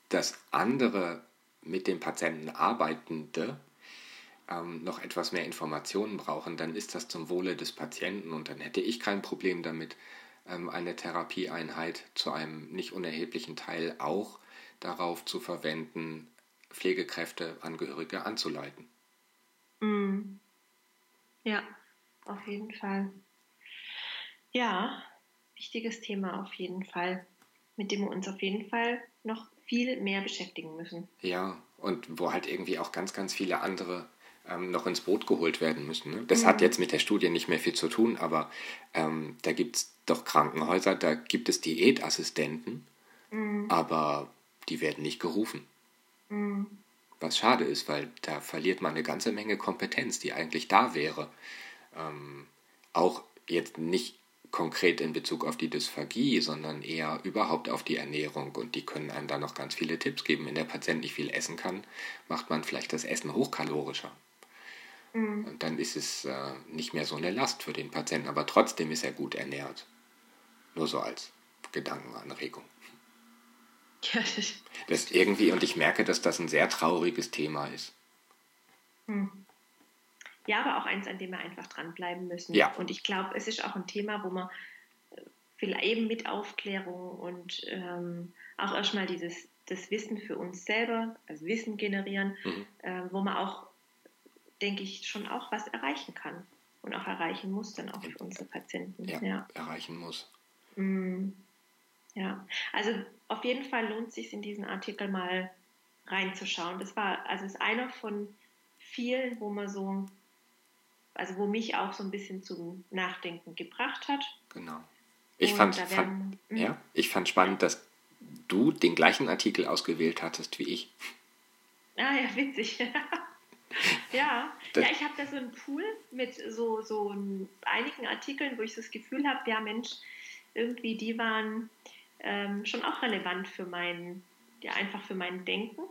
dass 0.10 0.38
andere 0.52 1.24
mit 1.62 1.88
dem 1.88 2.00
Patienten 2.00 2.50
Arbeitende 2.50 3.60
ähm, 4.50 4.84
noch 4.84 5.00
etwas 5.00 5.32
mehr 5.32 5.46
Informationen 5.46 6.18
brauchen, 6.18 6.58
dann 6.58 6.76
ist 6.76 6.96
das 6.96 7.08
zum 7.08 7.30
Wohle 7.30 7.56
des 7.56 7.72
Patienten 7.72 8.34
und 8.34 8.50
dann 8.50 8.60
hätte 8.60 8.82
ich 8.82 9.00
kein 9.00 9.22
Problem 9.22 9.64
damit, 9.64 9.96
ähm, 10.48 10.70
eine 10.70 10.96
Therapieeinheit 10.96 12.04
zu 12.16 12.32
einem 12.32 12.72
nicht 12.72 12.92
unerheblichen 12.92 13.56
Teil 13.56 13.96
auch 14.00 14.40
darauf 14.80 15.24
zu 15.26 15.40
verwenden, 15.40 16.28
Pflegekräfte, 16.70 17.58
Angehörige 17.62 18.26
anzuleiten. 18.26 18.88
Mm. 19.80 20.40
Ja, 21.44 21.64
auf 22.34 22.48
jeden 22.48 22.74
Fall. 22.74 23.12
Ja, 24.52 25.02
wichtiges 25.56 26.02
Thema 26.02 26.42
auf 26.42 26.54
jeden 26.56 26.84
Fall, 26.86 27.26
mit 27.78 27.92
dem 27.92 28.02
wir 28.02 28.10
uns 28.10 28.28
auf 28.28 28.42
jeden 28.42 28.70
Fall 28.70 29.02
noch 29.24 29.48
viel 29.66 30.02
mehr 30.02 30.22
beschäftigen 30.22 30.76
müssen. 30.76 31.08
Ja, 31.22 31.58
und 31.78 32.08
wo 32.20 32.34
halt 32.34 32.48
irgendwie 32.48 32.80
auch 32.80 32.92
ganz, 32.92 33.14
ganz 33.14 33.34
viele 33.34 33.62
andere 33.62 34.08
ähm, 34.48 34.72
noch 34.72 34.88
ins 34.88 35.02
Boot 35.02 35.28
geholt 35.28 35.62
werden 35.62 35.86
müssen. 35.86 36.12
Ne? 36.12 36.24
Das 36.28 36.44
mhm. 36.44 36.48
hat 36.48 36.62
jetzt 36.62 36.80
mit 36.80 36.92
der 36.92 37.00
Studie 37.00 37.30
nicht 37.30 37.48
mehr 37.48 37.60
viel 37.60 37.74
zu 37.74 37.88
tun, 37.88 38.18
aber 38.18 38.50
ähm, 38.94 39.38
da 39.44 39.54
gibt 39.54 39.76
es 39.78 39.94
doch 40.06 40.26
Krankenhäuser, 40.26 40.96
da 40.96 41.14
gibt 41.14 41.50
es 41.50 41.62
Diätassistenten, 41.62 42.86
mhm. 43.30 43.66
aber 43.70 44.30
die 44.70 44.82
werden 44.82 45.04
nicht 45.04 45.20
gerufen. 45.20 45.66
Mhm. 46.30 46.68
Was 47.20 47.38
schade 47.38 47.66
ist, 47.66 47.88
weil 47.88 48.10
da 48.24 48.42
verliert 48.42 48.82
man 48.82 48.92
eine 48.92 49.04
ganze 49.04 49.32
Menge 49.32 49.56
Kompetenz, 49.58 50.20
die 50.20 50.34
eigentlich 50.34 50.68
da 50.68 50.96
wäre. 50.96 51.30
Ähm, 51.96 52.48
auch 52.94 53.24
jetzt 53.48 53.78
nicht 53.78 54.18
konkret 54.52 55.00
in 55.02 55.14
Bezug 55.14 55.46
auf 55.46 55.58
die 55.58 55.70
Dysphagie, 55.70 56.42
sondern 56.42 56.82
eher 56.82 57.20
überhaupt 57.24 57.70
auf 57.70 57.84
die 57.84 57.96
Ernährung. 57.96 58.54
Und 58.56 58.76
die 58.76 58.86
können 58.86 59.10
einem 59.10 59.28
da 59.28 59.38
noch 59.38 59.56
ganz 59.56 59.76
viele 59.76 59.98
Tipps 59.98 60.24
geben. 60.24 60.46
Wenn 60.46 60.56
der 60.56 60.66
Patient 60.66 61.02
nicht 61.02 61.14
viel 61.14 61.30
essen 61.30 61.56
kann, 61.56 61.84
macht 62.28 62.50
man 62.50 62.64
vielleicht 62.64 62.94
das 62.94 63.06
Essen 63.06 63.34
hochkalorischer. 63.34 64.12
Mhm. 65.14 65.46
Und 65.46 65.64
dann 65.64 65.78
ist 65.80 65.96
es 65.96 66.26
äh, 66.26 66.54
nicht 66.70 66.94
mehr 66.94 67.06
so 67.06 67.16
eine 67.16 67.32
Last 67.32 67.64
für 67.64 67.74
den 67.74 67.92
Patienten, 67.92 68.28
aber 68.28 68.46
trotzdem 68.46 68.92
ist 68.92 69.04
er 69.04 69.12
gut 69.12 69.36
ernährt. 69.36 69.86
Nur 70.76 70.88
so 70.88 71.00
als 71.00 71.32
Gedankenanregung. 71.72 72.64
Ja, 74.14 74.22
das, 74.22 74.54
das 74.88 75.12
irgendwie, 75.12 75.52
und 75.52 75.64
ich 75.64 75.76
merke, 75.76 76.04
dass 76.04 76.22
das 76.22 76.40
ein 76.40 76.50
sehr 76.50 76.68
trauriges 76.70 77.32
Thema 77.32 77.68
ist. 77.68 77.94
Hm. 79.08 79.41
Ja, 80.48 80.62
aber 80.62 80.78
auch 80.78 80.86
eins, 80.86 81.08
an 81.08 81.18
dem 81.18 81.32
wir 81.32 81.40
einfach 81.40 81.68
dranbleiben 81.68 82.28
müssen. 82.28 82.54
Ja. 82.56 82.74
Und 82.76 82.90
ich 82.90 83.04
glaube, 83.04 83.36
es 83.36 83.48
ist 83.48 83.64
auch 83.64 83.76
ein 83.76 83.88
Thema, 83.88 84.24
wo 84.24 84.30
man 84.30 84.50
äh, 85.12 85.22
vielleicht 85.58 85.84
eben 85.84 86.08
mit 86.08 86.28
Aufklärung 86.28 87.20
und 87.20 87.62
ähm, 87.68 88.34
auch 88.58 88.74
erstmal 88.74 89.06
dieses 89.06 89.48
das 89.68 89.92
Wissen 89.92 90.18
für 90.18 90.38
uns 90.38 90.66
selber, 90.66 91.16
also 91.28 91.46
Wissen 91.46 91.78
generieren, 91.78 92.36
mhm. 92.44 92.66
äh, 92.80 93.02
wo 93.12 93.22
man 93.22 93.38
auch 93.38 93.72
denke 94.62 94.84
ich, 94.84 95.08
schon 95.08 95.28
auch 95.28 95.52
was 95.52 95.68
erreichen 95.68 96.14
kann 96.14 96.46
und 96.82 96.94
auch 96.94 97.08
erreichen 97.08 97.52
muss 97.52 97.74
dann 97.74 97.90
auch 97.90 98.04
für 98.04 98.18
unsere 98.20 98.46
Patienten. 98.46 99.08
Ja, 99.08 99.22
ja. 99.22 99.48
erreichen 99.54 99.98
muss. 99.98 100.30
Mm, 100.76 101.30
ja, 102.14 102.46
also 102.74 102.92
auf 103.28 103.44
jeden 103.44 103.66
Fall 103.66 103.88
lohnt 103.90 104.10
es 104.10 104.16
sich 104.16 104.34
in 104.34 104.42
diesen 104.42 104.66
Artikel 104.66 105.08
mal 105.08 105.52
reinzuschauen. 106.08 106.80
Das 106.80 106.96
war, 106.96 107.26
also 107.28 107.46
ist 107.46 107.62
einer 107.62 107.90
von 107.90 108.28
vielen, 108.78 109.40
wo 109.40 109.50
man 109.50 109.70
so, 109.70 110.06
also 111.22 111.38
wo 111.38 111.46
mich 111.46 111.76
auch 111.76 111.94
so 111.94 112.04
ein 112.04 112.10
bisschen 112.10 112.42
zum 112.42 112.84
Nachdenken 112.90 113.56
gebracht 113.56 114.08
hat. 114.08 114.24
Genau. 114.50 114.84
Ich 115.38 115.54
fand, 115.54 115.76
fand 115.76 116.38
mhm. 116.50 116.58
ja, 116.58 116.78
ich 116.94 117.10
fand 117.10 117.30
spannend, 117.30 117.62
dass 117.62 117.86
du 118.48 118.72
den 118.72 118.96
gleichen 118.96 119.30
Artikel 119.30 119.68
ausgewählt 119.68 120.24
hattest 120.24 120.58
wie 120.58 120.64
ich. 120.64 120.90
Ah 121.96 122.16
ja, 122.16 122.36
witzig. 122.36 122.80
Ja, 124.12 124.52
ja 124.76 124.82
ich 124.92 125.02
habe 125.02 125.14
da 125.16 125.26
so 125.26 125.38
einen 125.38 125.54
Pool 125.54 125.86
mit 126.12 126.34
so, 126.52 126.82
so 126.82 127.16
einigen 127.62 128.06
Artikeln, 128.06 128.58
wo 128.58 128.64
ich 128.64 128.76
das 128.76 128.92
Gefühl 128.92 129.26
habe, 129.26 129.50
ja 129.50 129.62
Mensch, 129.62 129.92
irgendwie 130.54 130.98
die 130.98 131.18
waren 131.18 131.70
ähm, 132.20 132.66
schon 132.66 132.84
auch 132.84 133.02
relevant 133.02 133.48
für 133.48 133.66
mein, 133.66 134.24
ja 134.62 134.74
einfach 134.74 135.02
für 135.04 135.16
mein 135.16 135.46
Denken. 135.46 135.84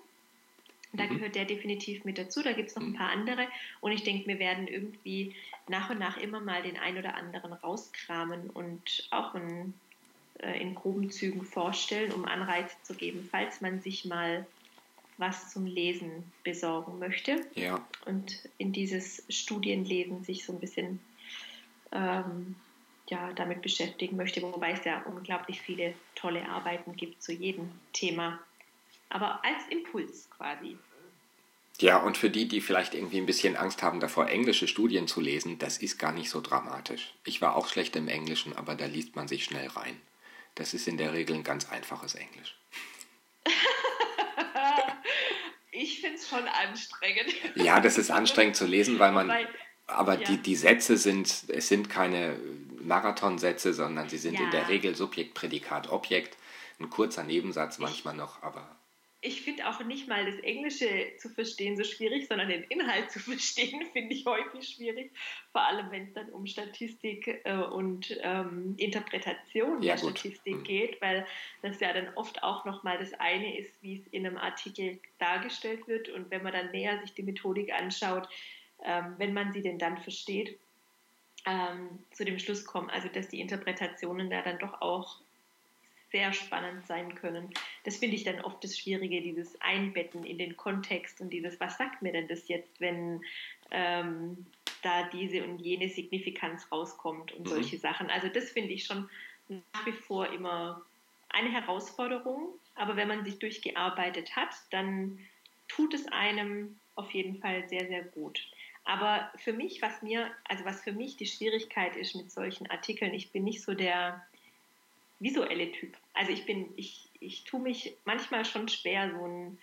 Da 0.92 1.05
mhm. 1.05 1.16
gehört 1.16 1.35
der 1.35 1.44
definitiv 1.44 2.05
mit 2.05 2.18
dazu. 2.18 2.42
Da 2.42 2.53
gibt 2.53 2.70
es 2.70 2.76
noch 2.76 2.83
ein 2.83 2.90
mhm. 2.90 2.96
paar 2.96 3.11
andere. 3.11 3.46
Und 3.81 3.92
ich 3.92 4.03
denke, 4.03 4.26
wir 4.26 4.38
werden 4.38 4.66
irgendwie 4.66 5.35
nach 5.68 5.90
und 5.90 5.98
nach 5.98 6.16
immer 6.16 6.40
mal 6.40 6.62
den 6.62 6.76
einen 6.76 6.98
oder 6.98 7.14
anderen 7.14 7.53
rauskramen 7.53 8.50
und 8.50 9.09
auch 9.11 9.35
in, 9.35 9.74
äh, 10.40 10.61
in 10.61 10.74
groben 10.74 11.11
Zügen 11.11 11.44
vorstellen, 11.44 12.12
um 12.12 12.24
Anreize 12.24 12.76
zu 12.83 12.94
geben, 12.94 13.26
falls 13.31 13.61
man 13.61 13.81
sich 13.81 14.05
mal 14.05 14.46
was 15.16 15.53
zum 15.53 15.67
Lesen 15.67 16.25
besorgen 16.42 16.98
möchte. 16.98 17.44
Ja. 17.54 17.87
Und 18.06 18.48
in 18.58 18.73
dieses 18.73 19.23
Studienlesen 19.29 20.25
sich 20.25 20.46
so 20.46 20.54
ein 20.54 20.60
bisschen 20.60 20.98
ähm, 21.92 22.56
ja, 23.08 23.33
damit 23.35 23.60
beschäftigen 23.60 24.17
möchte, 24.17 24.40
wobei 24.40 24.73
es 24.73 24.85
ja 24.85 25.02
unglaublich 25.02 25.60
viele 25.60 25.94
tolle 26.15 26.48
Arbeiten 26.48 26.96
gibt 26.96 27.23
zu 27.23 27.33
jedem 27.33 27.71
Thema. 27.92 28.40
Aber 29.11 29.44
als 29.44 29.67
Impuls 29.69 30.29
quasi. 30.31 30.79
Ja, 31.81 31.98
und 31.98 32.19
für 32.19 32.29
die, 32.29 32.46
die 32.46 32.61
vielleicht 32.61 32.94
irgendwie 32.94 33.19
ein 33.19 33.27
bisschen 33.27 33.56
Angst 33.56 33.83
haben 33.83 34.00
davor, 34.00 34.29
englische 34.29 34.69
Studien 34.69 35.08
zu 35.08 35.21
lesen, 35.21 35.58
das 35.58 35.79
ist 35.79 35.98
gar 35.98 36.13
nicht 36.13 36.29
so 36.29 36.40
dramatisch. 36.40 37.15
Ich 37.25 37.40
war 37.40 37.56
auch 37.56 37.69
schlecht 37.69 37.96
im 37.96 38.08
Englischen, 38.08 38.54
aber 38.56 38.75
da 38.75 38.85
liest 38.85 39.17
man 39.17 39.29
sich 39.29 39.44
schnell 39.44 39.69
rein. 39.69 39.98
Das 40.54 40.75
ist 40.75 40.88
in 40.88 40.98
der 40.98 41.15
Regel 41.15 41.37
ein 41.37 41.44
ganz 41.44 41.71
einfaches 41.71 42.15
Englisch. 42.17 42.56
ich 45.71 46.00
finde 46.00 46.17
es 46.17 46.29
schon 46.29 46.46
anstrengend. 46.46 47.35
Ja, 47.54 47.81
das 47.81 47.96
ist 47.96 48.11
anstrengend 48.11 48.56
zu 48.56 48.67
lesen, 48.67 48.98
weil 48.98 49.13
man. 49.13 49.29
Weil, 49.29 49.48
aber 49.87 50.21
ja. 50.21 50.29
die, 50.29 50.37
die 50.37 50.56
Sätze 50.56 50.98
sind, 50.98 51.44
es 51.48 51.69
sind 51.69 51.88
keine 51.88 52.38
Marathonsätze, 52.81 53.73
sondern 53.73 54.08
sie 54.08 54.19
sind 54.19 54.35
ja. 54.35 54.42
in 54.42 54.50
der 54.50 54.69
Regel 54.69 54.94
Subjekt, 54.94 55.35
Prädikat, 55.35 55.90
Objekt. 55.90 56.37
Ein 56.79 56.90
kurzer 56.90 57.25
Nebensatz 57.25 57.79
manchmal 57.79 58.15
noch, 58.15 58.42
aber. 58.42 58.77
Ich 59.23 59.42
finde 59.42 59.68
auch 59.68 59.85
nicht 59.85 60.08
mal 60.08 60.25
das 60.25 60.40
Englische 60.40 61.12
zu 61.18 61.29
verstehen 61.29 61.77
so 61.77 61.85
schwierig, 61.85 62.27
sondern 62.27 62.48
den 62.48 62.62
Inhalt 62.64 63.10
zu 63.10 63.18
verstehen, 63.21 63.85
finde 63.92 64.14
ich 64.14 64.25
häufig 64.25 64.66
schwierig. 64.66 65.12
Vor 65.52 65.62
allem, 65.62 65.90
wenn 65.90 66.04
es 66.04 66.12
dann 66.14 66.31
um 66.31 66.46
Statistik 66.46 67.42
äh, 67.44 67.56
und 67.56 68.18
ähm, 68.23 68.75
Interpretation 68.79 69.83
ja, 69.83 69.94
der 69.94 70.04
gut. 70.04 70.18
Statistik 70.18 70.56
mhm. 70.56 70.64
geht, 70.64 71.02
weil 71.02 71.27
das 71.60 71.81
ja 71.81 71.92
dann 71.92 72.08
oft 72.14 72.42
auch 72.42 72.64
nochmal 72.64 72.98
das 72.98 73.12
eine 73.14 73.58
ist, 73.58 73.83
wie 73.83 73.96
es 73.96 74.06
in 74.08 74.27
einem 74.27 74.38
Artikel 74.38 74.98
dargestellt 75.18 75.87
wird. 75.87 76.08
Und 76.08 76.31
wenn 76.31 76.42
man 76.42 76.52
dann 76.52 76.71
näher 76.71 76.98
sich 77.00 77.12
die 77.12 77.23
Methodik 77.23 77.73
anschaut, 77.75 78.27
ähm, 78.83 79.14
wenn 79.18 79.35
man 79.35 79.52
sie 79.52 79.60
denn 79.60 79.79
dann 79.79 79.98
versteht, 79.98 80.58
ähm, 81.46 81.98
zu 82.12 82.25
dem 82.25 82.38
Schluss 82.38 82.64
kommen, 82.64 82.88
also 82.88 83.08
dass 83.08 83.29
die 83.29 83.40
Interpretationen 83.40 84.31
da 84.31 84.40
dann 84.40 84.58
doch 84.58 84.81
auch 84.81 85.21
sehr 86.11 86.33
spannend 86.33 86.87
sein 86.87 87.15
können. 87.15 87.50
Das 87.85 87.96
finde 87.96 88.17
ich 88.17 88.25
dann 88.25 88.40
oft 88.40 88.63
das 88.65 88.79
Schwierige, 88.79 89.21
dieses 89.21 89.61
Einbetten 89.61 90.25
in 90.25 90.38
den 90.38 90.56
Kontext 90.56 91.21
und 91.21 91.31
dieses, 91.31 91.61
was 91.61 91.79
sagt 91.79 92.02
mir 92.02 92.13
denn 92.13 92.29
das 92.29 92.48
jetzt, 92.48 92.81
wenn 92.81 93.23
ähm, 93.71 94.46
da 94.83 95.08
diese 95.11 95.44
und 95.44 95.61
jene 95.61 95.88
Signifikanz 95.88 96.71
rauskommt 96.73 97.33
und 97.33 97.46
mhm. 97.46 97.50
solche 97.50 97.79
Sachen. 97.79 98.11
Also 98.11 98.29
das 98.29 98.50
finde 98.50 98.73
ich 98.73 98.85
schon 98.85 99.08
nach 99.48 99.87
wie 99.87 99.92
vor 99.92 100.33
immer 100.33 100.83
eine 101.29 101.50
Herausforderung, 101.50 102.48
aber 102.75 102.96
wenn 102.96 103.08
man 103.08 103.25
sich 103.25 103.38
durchgearbeitet 103.38 104.35
hat, 104.37 104.54
dann 104.71 105.19
tut 105.69 105.94
es 105.94 106.06
einem 106.08 106.79
auf 106.96 107.13
jeden 107.13 107.38
Fall 107.40 107.69
sehr, 107.69 107.87
sehr 107.87 108.02
gut. 108.02 108.40
Aber 108.85 109.31
für 109.37 109.52
mich, 109.52 109.83
was 109.83 110.02
mir, 110.02 110.31
also 110.44 110.65
was 110.65 110.83
für 110.83 110.92
mich 110.92 111.17
die 111.17 111.27
Schwierigkeit 111.27 111.96
ist 111.96 112.17
mit 112.17 112.33
solchen 112.33 112.69
Artikeln, 112.71 113.15
ich 113.15 113.31
bin 113.31 113.44
nicht 113.44 113.63
so 113.63 113.75
der 113.75 114.27
visuelle 115.21 115.71
Typ. 115.71 115.96
Also 116.13 116.33
ich 116.33 116.46
bin, 116.46 116.73
ich, 116.77 117.11
ich 117.21 117.44
tue 117.44 117.61
mich 117.61 117.96
manchmal 118.04 118.44
schon 118.44 118.69
schwer, 118.69 119.11
so 119.11 119.27
ein, 119.27 119.58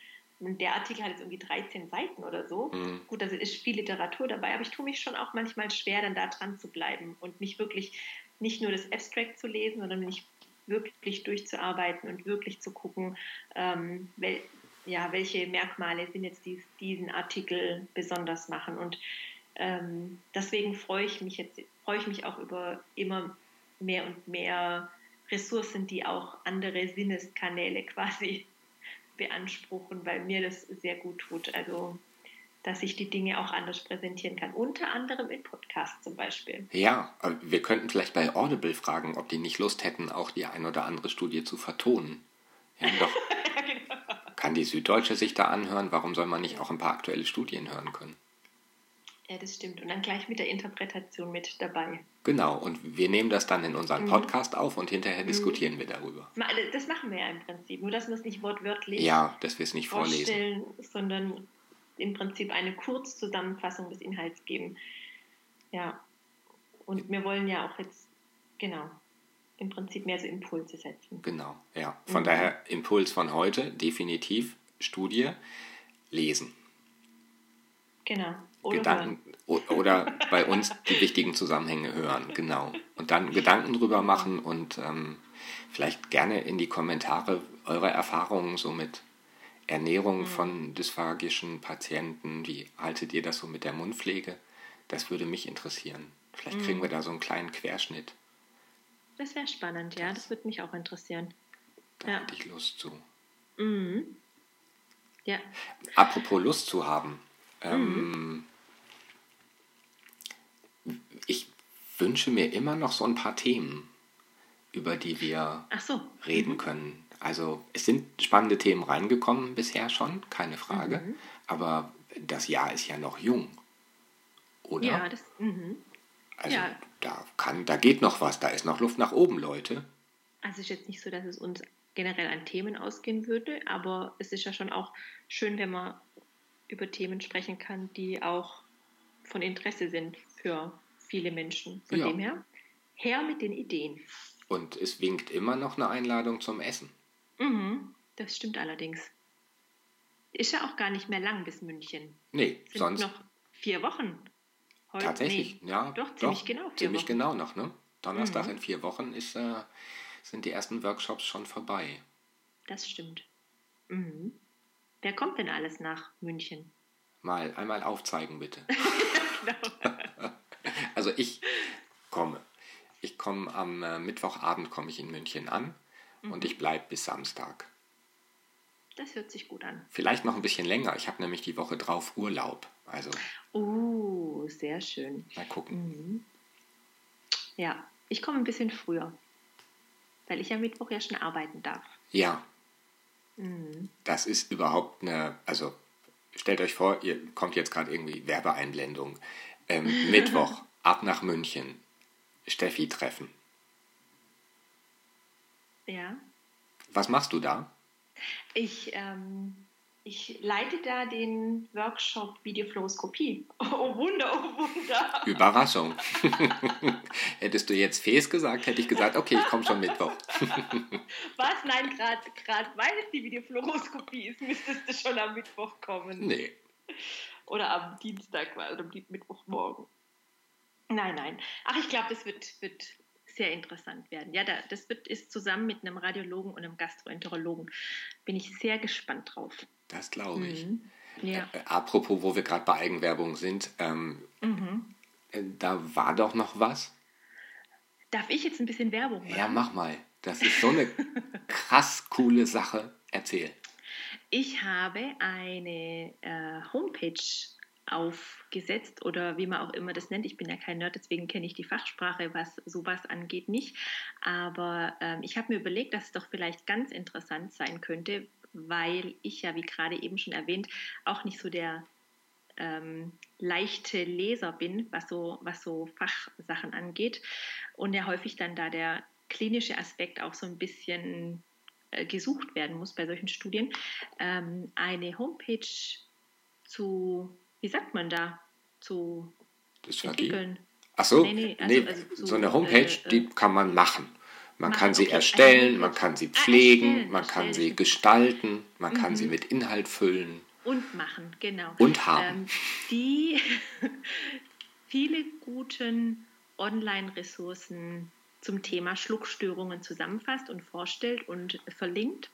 der 0.57 0.75
Artikel 0.75 1.03
hat 1.03 1.11
jetzt 1.11 1.21
irgendwie 1.21 1.39
13 1.39 1.89
Seiten 1.89 2.23
oder 2.23 2.47
so. 2.47 2.71
Mhm. 2.71 3.01
Gut, 3.07 3.23
also 3.23 3.35
ist 3.35 3.61
viel 3.61 3.75
Literatur 3.75 4.27
dabei, 4.27 4.53
aber 4.53 4.61
ich 4.61 4.69
tue 4.69 4.85
mich 4.85 4.99
schon 4.99 5.15
auch 5.15 5.33
manchmal 5.33 5.71
schwer, 5.71 6.01
dann 6.01 6.15
da 6.15 6.27
dran 6.27 6.59
zu 6.59 6.71
bleiben 6.71 7.17
und 7.19 7.39
mich 7.39 7.59
wirklich 7.59 7.99
nicht 8.39 8.61
nur 8.61 8.71
das 8.71 8.91
Abstract 8.91 9.39
zu 9.39 9.47
lesen, 9.47 9.79
sondern 9.79 10.01
mich 10.01 10.23
wirklich 10.67 11.23
durchzuarbeiten 11.23 12.09
und 12.09 12.25
wirklich 12.25 12.61
zu 12.61 12.71
gucken, 12.71 13.17
ähm, 13.55 14.11
wel, 14.17 14.41
ja, 14.85 15.11
welche 15.11 15.47
Merkmale 15.47 16.07
sind 16.11 16.23
jetzt 16.23 16.45
dies, 16.45 16.63
diesen 16.79 17.09
Artikel 17.09 17.87
besonders 17.93 18.47
machen. 18.47 18.77
Und 18.77 18.97
ähm, 19.55 20.21
deswegen 20.33 20.75
freue 20.75 21.05
ich 21.05 21.21
mich 21.21 21.37
jetzt, 21.37 21.59
freue 21.83 21.97
ich 21.97 22.07
mich 22.07 22.25
auch 22.25 22.37
über 22.39 22.83
immer 22.95 23.37
mehr 23.79 24.05
und 24.05 24.27
mehr 24.27 24.91
Ressourcen, 25.31 25.87
die 25.87 26.05
auch 26.05 26.37
andere 26.45 26.87
Sinneskanäle 26.87 27.83
quasi 27.83 28.45
beanspruchen, 29.17 30.05
weil 30.05 30.23
mir 30.23 30.41
das 30.41 30.61
sehr 30.61 30.95
gut 30.95 31.19
tut. 31.19 31.53
Also 31.55 31.97
dass 32.67 32.83
ich 32.83 32.97
die 32.97 33.09
Dinge 33.09 33.39
auch 33.39 33.53
anders 33.53 33.79
präsentieren 33.79 34.35
kann. 34.35 34.53
Unter 34.53 34.91
anderem 34.91 35.29
in 35.29 35.41
Podcasts 35.41 36.03
zum 36.03 36.17
Beispiel. 36.17 36.67
Ja, 36.73 37.15
wir 37.41 37.61
könnten 37.61 37.89
vielleicht 37.89 38.13
bei 38.13 38.35
Audible 38.35 38.73
fragen, 38.73 39.17
ob 39.17 39.29
die 39.29 39.37
nicht 39.37 39.57
Lust 39.57 39.85
hätten, 39.85 40.11
auch 40.11 40.31
die 40.31 40.45
ein 40.45 40.65
oder 40.65 40.83
andere 40.83 41.07
Studie 41.07 41.45
zu 41.45 41.55
vertonen. 41.55 42.21
Ja, 42.81 42.89
doch. 42.99 43.09
genau. 43.65 43.95
Kann 44.35 44.53
die 44.53 44.65
Süddeutsche 44.65 45.15
sich 45.15 45.33
da 45.33 45.45
anhören? 45.45 45.93
Warum 45.93 46.13
soll 46.13 46.25
man 46.25 46.41
nicht 46.41 46.59
auch 46.59 46.69
ein 46.69 46.77
paar 46.77 46.91
aktuelle 46.91 47.23
Studien 47.23 47.71
hören 47.71 47.93
können? 47.93 48.17
Ja, 49.29 49.37
das 49.37 49.55
stimmt. 49.55 49.81
Und 49.81 49.89
dann 49.89 50.01
gleich 50.01 50.29
mit 50.29 50.39
der 50.39 50.47
Interpretation 50.47 51.31
mit 51.31 51.61
dabei. 51.61 51.99
Genau, 52.23 52.57
und 52.57 52.97
wir 52.97 53.09
nehmen 53.09 53.29
das 53.29 53.45
dann 53.45 53.63
in 53.65 53.75
unseren 53.75 54.05
mhm. 54.05 54.09
Podcast 54.09 54.53
mhm. 54.53 54.59
auf 54.59 54.77
und 54.77 54.89
hinterher 54.89 55.23
mhm. 55.23 55.27
diskutieren 55.27 55.79
wir 55.79 55.85
darüber. 55.85 56.31
Das 56.71 56.87
machen 56.87 57.11
wir 57.11 57.19
ja 57.19 57.29
im 57.29 57.39
Prinzip, 57.41 57.81
nur 57.81 57.91
dass 57.91 58.07
wir 58.07 58.15
es 58.15 58.23
nicht 58.23 58.41
wortwörtlich 58.41 59.01
ja, 59.01 59.35
dass 59.41 59.59
wir 59.59 59.65
es 59.65 59.73
nicht 59.73 59.89
vorlesen, 59.89 60.63
sondern 60.79 61.45
im 61.97 62.13
Prinzip 62.13 62.51
eine 62.51 62.73
Kurzzusammenfassung 62.73 63.89
des 63.89 64.01
Inhalts 64.01 64.43
geben. 64.45 64.77
Ja, 65.71 65.99
und 66.85 67.09
wir 67.09 67.23
wollen 67.25 67.49
ja 67.49 67.67
auch 67.67 67.77
jetzt, 67.79 68.07
genau, 68.59 68.89
im 69.57 69.69
Prinzip 69.69 70.05
mehr 70.05 70.19
so 70.19 70.27
Impulse 70.27 70.77
setzen. 70.77 71.21
Genau, 71.21 71.55
ja. 71.73 71.97
Von 72.05 72.21
mhm. 72.21 72.25
daher 72.25 72.61
Impuls 72.69 73.11
von 73.11 73.33
heute, 73.33 73.71
definitiv 73.71 74.55
Studie, 74.79 75.31
lesen. 76.11 76.53
Genau. 78.05 78.35
Oder 78.67 78.77
Gedanken 78.77 79.19
oder 79.47 80.17
bei 80.29 80.45
uns 80.45 80.73
die 80.89 80.99
wichtigen 80.99 81.33
Zusammenhänge 81.33 81.93
hören, 81.93 82.33
genau. 82.33 82.73
Und 82.95 83.11
dann 83.11 83.31
Gedanken 83.31 83.73
drüber 83.73 84.01
machen 84.01 84.39
und 84.39 84.77
ähm, 84.77 85.15
vielleicht 85.71 86.11
gerne 86.11 86.41
in 86.41 86.57
die 86.57 86.67
Kommentare 86.67 87.41
eure 87.65 87.89
Erfahrungen 87.89 88.57
so 88.57 88.71
mit 88.71 89.01
Ernährung 89.67 90.21
mhm. 90.21 90.25
von 90.25 90.73
dysphagischen 90.73 91.61
Patienten. 91.61 92.45
Wie 92.45 92.67
haltet 92.77 93.13
ihr 93.13 93.21
das 93.21 93.37
so 93.37 93.47
mit 93.47 93.63
der 93.63 93.73
Mundpflege? 93.73 94.37
Das 94.89 95.09
würde 95.11 95.25
mich 95.25 95.47
interessieren. 95.47 96.11
Vielleicht 96.33 96.59
kriegen 96.59 96.79
mhm. 96.79 96.83
wir 96.83 96.89
da 96.89 97.01
so 97.01 97.09
einen 97.09 97.19
kleinen 97.19 97.51
Querschnitt. 97.51 98.13
Das 99.17 99.33
wäre 99.35 99.47
spannend, 99.47 99.97
ja. 99.97 100.09
Das, 100.09 100.19
das 100.19 100.29
würde 100.29 100.47
mich 100.47 100.61
auch 100.61 100.73
interessieren. 100.73 101.33
Da 101.99 102.09
ja. 102.09 102.19
hätte 102.19 102.35
ich 102.35 102.45
Lust 102.45 102.79
zu. 102.79 102.91
Mhm. 103.57 104.15
Ja. 105.25 105.39
Apropos 105.95 106.41
Lust 106.41 106.67
zu 106.67 106.85
haben. 106.85 107.19
Ähm, 107.61 108.45
mhm. 110.85 111.01
Ich 111.25 111.47
wünsche 111.97 112.31
mir 112.31 112.53
immer 112.53 112.75
noch 112.75 112.91
so 112.91 113.05
ein 113.05 113.15
paar 113.15 113.35
Themen, 113.35 113.89
über 114.71 114.97
die 114.97 115.19
wir 115.21 115.65
so. 115.79 116.01
reden 116.25 116.53
mhm. 116.53 116.57
können. 116.57 117.05
Also 117.19 117.63
es 117.73 117.85
sind 117.85 118.21
spannende 118.21 118.57
Themen 118.57 118.83
reingekommen 118.83 119.55
bisher 119.55 119.89
schon, 119.89 120.21
keine 120.29 120.57
Frage. 120.57 120.99
Mhm. 120.99 121.15
Aber 121.47 121.91
das 122.19 122.47
Jahr 122.47 122.73
ist 122.73 122.87
ja 122.87 122.97
noch 122.97 123.17
jung, 123.17 123.49
oder? 124.63 124.87
Ja, 124.87 125.09
das. 125.09 125.23
Mhm. 125.39 125.77
Also 126.37 126.55
ja. 126.55 126.75
da 126.99 127.25
kann, 127.37 127.65
da 127.65 127.77
geht 127.77 128.01
noch 128.01 128.21
was, 128.21 128.39
da 128.39 128.49
ist 128.49 128.65
noch 128.65 128.79
Luft 128.79 128.99
nach 128.99 129.11
oben, 129.11 129.39
Leute. 129.39 129.83
Also 130.41 130.61
es 130.61 130.65
ist 130.65 130.69
jetzt 130.69 130.87
nicht 130.87 131.01
so, 131.01 131.09
dass 131.09 131.25
es 131.25 131.37
uns 131.37 131.63
generell 131.95 132.27
an 132.27 132.45
Themen 132.45 132.77
ausgehen 132.77 133.25
würde, 133.25 133.59
aber 133.65 134.13
es 134.19 134.31
ist 134.31 134.43
ja 134.43 134.53
schon 134.53 134.71
auch 134.71 134.93
schön, 135.27 135.57
wenn 135.57 135.71
man 135.71 135.95
über 136.67 136.91
Themen 136.91 137.21
sprechen 137.21 137.57
kann, 137.57 137.89
die 137.95 138.21
auch 138.21 138.61
von 139.23 139.41
Interesse 139.41 139.89
sind 139.89 140.15
für 140.35 140.71
viele 141.07 141.31
Menschen. 141.31 141.81
Von 141.87 141.99
ja. 141.99 142.07
dem 142.07 142.19
her, 142.19 142.45
her 142.95 143.21
mit 143.23 143.41
den 143.41 143.53
Ideen. 143.53 143.99
Und 144.47 144.77
es 144.77 145.01
winkt 145.01 145.29
immer 145.29 145.55
noch 145.55 145.77
eine 145.77 145.89
Einladung 145.89 146.41
zum 146.41 146.61
Essen. 146.61 146.89
Mhm, 147.37 147.93
das 148.15 148.35
stimmt 148.35 148.57
allerdings. 148.57 148.99
Ist 150.31 150.53
ja 150.53 150.65
auch 150.65 150.75
gar 150.75 150.89
nicht 150.89 151.09
mehr 151.09 151.19
lang 151.19 151.43
bis 151.43 151.61
München. 151.61 152.15
Nee, 152.31 152.61
Sind 152.69 152.77
sonst. 152.77 153.01
noch 153.01 153.23
vier 153.51 153.81
Wochen. 153.81 154.19
Heute, 154.93 155.05
Tatsächlich, 155.05 155.61
nee, 155.61 155.71
ja. 155.71 155.91
Doch, 155.91 156.15
ziemlich 156.15 156.39
doch, 156.39 156.45
genau. 156.45 156.69
ziemlich 156.75 157.01
Wochen. 157.01 157.07
genau 157.07 157.33
noch, 157.33 157.55
ne? 157.55 157.71
Donnerstag 158.01 158.45
mhm. 158.45 158.51
in 158.51 158.59
vier 158.59 158.81
Wochen 158.83 159.13
ist, 159.13 159.35
äh, 159.35 159.55
sind 160.23 160.45
die 160.45 160.51
ersten 160.51 160.83
Workshops 160.83 161.25
schon 161.25 161.45
vorbei. 161.45 162.01
Das 162.67 162.87
stimmt. 162.87 163.23
Mhm. 163.89 164.33
Wer 165.01 165.13
kommt 165.13 165.37
denn 165.37 165.49
alles 165.49 165.79
nach 165.79 166.11
München? 166.21 166.71
Mal, 167.21 167.53
einmal 167.55 167.83
aufzeigen, 167.83 168.39
bitte. 168.39 168.65
genau. 169.81 170.31
also 170.95 171.11
ich 171.15 171.41
komme. 172.09 172.41
Ich 173.01 173.17
komme 173.17 173.53
am 173.53 173.83
äh, 173.83 173.99
Mittwochabend 173.99 174.71
komme 174.71 174.89
ich 174.89 174.99
in 174.99 175.11
München 175.11 175.49
an 175.49 175.75
mhm. 176.21 176.31
und 176.31 176.45
ich 176.45 176.57
bleibe 176.57 176.85
bis 176.89 177.05
Samstag. 177.05 177.67
Das 178.95 179.13
hört 179.13 179.29
sich 179.29 179.47
gut 179.47 179.63
an. 179.63 179.85
Vielleicht 179.89 180.25
noch 180.25 180.35
ein 180.35 180.41
bisschen 180.41 180.65
länger. 180.65 180.95
Ich 180.95 181.07
habe 181.07 181.21
nämlich 181.21 181.41
die 181.41 181.55
Woche 181.55 181.77
drauf 181.77 182.13
Urlaub. 182.17 182.67
Also. 182.87 183.11
Oh, 183.51 184.47
sehr 184.47 184.81
schön. 184.81 185.25
Mal 185.35 185.45
gucken. 185.45 185.77
Mhm. 185.77 186.25
Ja, 187.57 187.83
ich 188.09 188.21
komme 188.21 188.37
ein 188.37 188.43
bisschen 188.43 188.71
früher, 188.71 189.11
weil 190.27 190.39
ich 190.41 190.51
am 190.53 190.61
Mittwoch 190.61 190.89
ja 190.89 190.99
schon 190.99 191.17
arbeiten 191.17 191.61
darf. 191.61 191.83
Ja. 192.11 192.43
Mhm. 193.35 193.89
Das 194.03 194.25
ist 194.25 194.51
überhaupt 194.51 195.03
eine, 195.03 195.37
also 195.45 195.73
stellt 196.35 196.61
euch 196.61 196.73
vor, 196.73 197.03
ihr 197.03 197.19
kommt 197.33 197.55
jetzt 197.55 197.71
gerade 197.71 197.91
irgendwie 197.91 198.25
Werbeeinblendung. 198.25 199.19
Ähm, 199.69 200.11
Mittwoch, 200.11 200.61
ab 200.83 201.03
nach 201.03 201.21
München. 201.21 201.79
Steffi 202.47 202.87
treffen. 202.87 203.29
Ja. 205.85 206.15
Was 206.93 207.09
machst 207.09 207.33
du 207.33 207.39
da? 207.39 207.69
Ich, 208.53 208.91
ähm, 208.93 209.55
ich 210.03 210.39
leite 210.41 210.77
da 210.83 211.05
den 211.05 211.67
Workshop 211.73 212.39
Videofluoroskopie. 212.43 213.45
Oh 213.59 213.95
Wunder, 213.95 214.31
oh 214.33 214.59
Wunder. 214.59 215.21
Überraschung. 215.25 215.95
Hättest 217.39 217.69
du 217.69 217.73
jetzt 217.73 218.01
Fes 218.03 218.29
gesagt, 218.29 218.65
hätte 218.65 218.81
ich 218.81 218.87
gesagt, 218.87 219.15
okay, 219.15 219.35
ich 219.35 219.45
komme 219.45 219.63
schon 219.63 219.79
Mittwoch. 219.79 220.11
Was? 221.37 221.55
Nein, 221.65 221.89
gerade 222.45 222.69
weil 222.75 222.91
es 223.03 223.11
die 223.11 223.23
Videofluoroskopie 223.23 224.27
ist, 224.27 224.41
müsstest 224.41 224.87
du 224.87 224.93
schon 224.93 225.19
am 225.19 225.33
Mittwoch 225.33 225.79
kommen. 225.81 226.27
Nee. 226.27 226.51
Oder 227.47 227.69
am 227.69 227.99
Dienstag 227.99 228.55
oder 228.55 228.79
am 228.79 228.91
Mittwochmorgen. 229.09 229.85
Nein, 230.89 231.15
nein. 231.15 231.39
Ach, 231.65 231.77
ich 231.77 231.89
glaube, 231.89 232.07
das 232.09 232.25
wird, 232.25 232.61
wird 232.61 232.85
sehr 233.25 233.51
interessant 233.51 234.09
werden. 234.11 234.33
Ja, 234.33 234.43
da, 234.43 234.53
das 234.69 234.87
wird, 234.89 235.07
ist 235.07 235.31
zusammen 235.31 235.65
mit 235.65 235.81
einem 235.81 235.97
Radiologen 235.97 236.51
und 236.51 236.63
einem 236.63 236.77
Gastroenterologen. 236.77 237.69
Bin 238.25 238.35
ich 238.35 238.57
sehr 238.59 238.77
gespannt 238.77 239.31
drauf. 239.33 239.65
Das 239.87 240.11
glaube 240.11 240.45
ich. 240.47 240.65
Mhm. 240.65 240.91
Ja. 241.21 241.49
Äh, 241.53 241.59
apropos, 241.65 242.21
wo 242.21 242.35
wir 242.35 242.43
gerade 242.43 242.65
bei 242.65 242.73
Eigenwerbung 242.73 243.35
sind, 243.35 243.69
ähm, 243.79 244.21
mhm. 244.41 244.95
äh, 245.31 245.43
da 245.57 245.95
war 245.95 246.15
doch 246.15 246.33
noch 246.33 246.59
was. 246.59 246.93
Darf 248.11 248.29
ich 248.29 248.43
jetzt 248.43 248.59
ein 248.59 248.65
bisschen 248.65 248.91
Werbung 248.91 249.23
machen? 249.23 249.35
Ja, 249.35 249.47
mach 249.47 249.73
mal. 249.73 249.97
Das 250.21 250.41
ist 250.41 250.61
so 250.61 250.69
eine 250.69 250.87
krass 251.47 252.09
coole 252.09 252.45
Sache. 252.45 252.93
Erzähl. 253.11 253.51
Ich 254.29 254.61
habe 254.61 255.15
eine 255.19 256.13
äh, 256.21 256.61
Homepage 256.73 257.13
aufgesetzt 257.89 259.05
oder 259.05 259.37
wie 259.37 259.47
man 259.47 259.61
auch 259.61 259.73
immer 259.73 259.93
das 259.93 260.09
nennt. 260.09 260.25
Ich 260.25 260.35
bin 260.35 260.49
ja 260.49 260.57
kein 260.57 260.79
Nerd, 260.79 260.95
deswegen 260.95 261.27
kenne 261.27 261.45
ich 261.45 261.53
die 261.53 261.63
Fachsprache, 261.63 262.33
was 262.33 262.55
sowas 262.65 263.05
angeht, 263.05 263.47
nicht. 263.47 263.77
Aber 264.21 264.95
ähm, 264.99 265.23
ich 265.23 265.37
habe 265.37 265.53
mir 265.53 265.59
überlegt, 265.59 265.93
dass 265.93 266.05
es 266.05 266.11
doch 266.11 266.27
vielleicht 266.29 266.67
ganz 266.67 266.91
interessant 266.91 267.53
sein 267.53 267.79
könnte, 267.79 268.27
weil 268.51 269.15
ich 269.21 269.41
ja, 269.41 269.55
wie 269.55 269.61
gerade 269.61 270.01
eben 270.01 270.17
schon 270.17 270.33
erwähnt, 270.33 270.67
auch 271.05 271.23
nicht 271.23 271.39
so 271.39 271.49
der 271.49 271.85
ähm, 272.57 273.13
leichte 273.39 274.03
Leser 274.03 274.51
bin, 274.51 274.87
was 274.91 275.07
so, 275.07 275.39
was 275.41 275.63
so 275.63 275.85
Fachsachen 275.97 276.73
angeht. 276.73 277.21
Und 277.75 277.93
ja 277.93 278.05
häufig 278.05 278.35
dann 278.35 278.55
da 278.55 278.69
der 278.69 279.03
klinische 279.29 279.77
Aspekt 279.77 280.21
auch 280.21 280.33
so 280.33 280.45
ein 280.45 280.57
bisschen 280.57 281.43
gesucht 282.05 282.55
werden 282.55 282.77
muss 282.77 282.93
bei 282.93 283.05
solchen 283.05 283.27
Studien, 283.27 283.71
ähm, 284.19 284.71
eine 284.75 285.17
Homepage 285.17 285.67
zu 286.65 287.29
wie 287.61 287.67
sagt 287.67 287.93
man 287.93 288.09
da, 288.09 288.39
zu 288.79 289.31
das 289.81 290.03
entwickeln. 290.03 290.59
Ach 290.95 291.05
so, 291.05 291.23
nee, 291.23 291.33
nee, 291.33 291.57
also, 291.59 291.73
nee, 291.73 291.87
also 291.87 292.03
so, 292.15 292.25
so, 292.27 292.35
eine 292.35 292.53
Homepage, 292.53 292.91
äh, 293.03 293.09
die 293.09 293.27
kann 293.27 293.53
man 293.53 293.73
machen. 293.73 294.09
Man 294.57 294.71
machen, 294.71 294.79
kann 294.79 294.93
sie 294.93 295.03
okay. 295.03 295.11
erstellen, 295.11 295.77
man 295.77 295.93
kann 295.93 296.15
sie 296.15 296.31
ah, 296.33 296.39
pflegen, 296.39 297.05
ah, 297.07 297.11
man 297.11 297.27
kann 297.27 297.53
sie 297.53 297.75
gestalten, 297.75 298.63
man 298.79 298.93
mhm. 298.93 298.97
kann 298.97 299.15
sie 299.15 299.25
mhm. 299.25 299.31
mit 299.31 299.45
Inhalt 299.45 299.87
füllen. 299.87 300.41
Und 300.63 300.95
machen, 300.95 301.35
genau. 301.39 301.71
Und 301.77 302.05
haben. 302.05 302.25
Ähm, 302.25 302.45
die 302.89 303.39
viele 304.87 305.23
guten 305.41 306.25
Online-Ressourcen 306.57 308.11
zum 308.41 308.61
Thema 308.61 308.95
Schluckstörungen 308.95 309.81
zusammenfasst 309.81 310.49
und 310.49 310.61
vorstellt 310.61 311.27
und 311.27 311.59
verlinkt. 311.67 312.29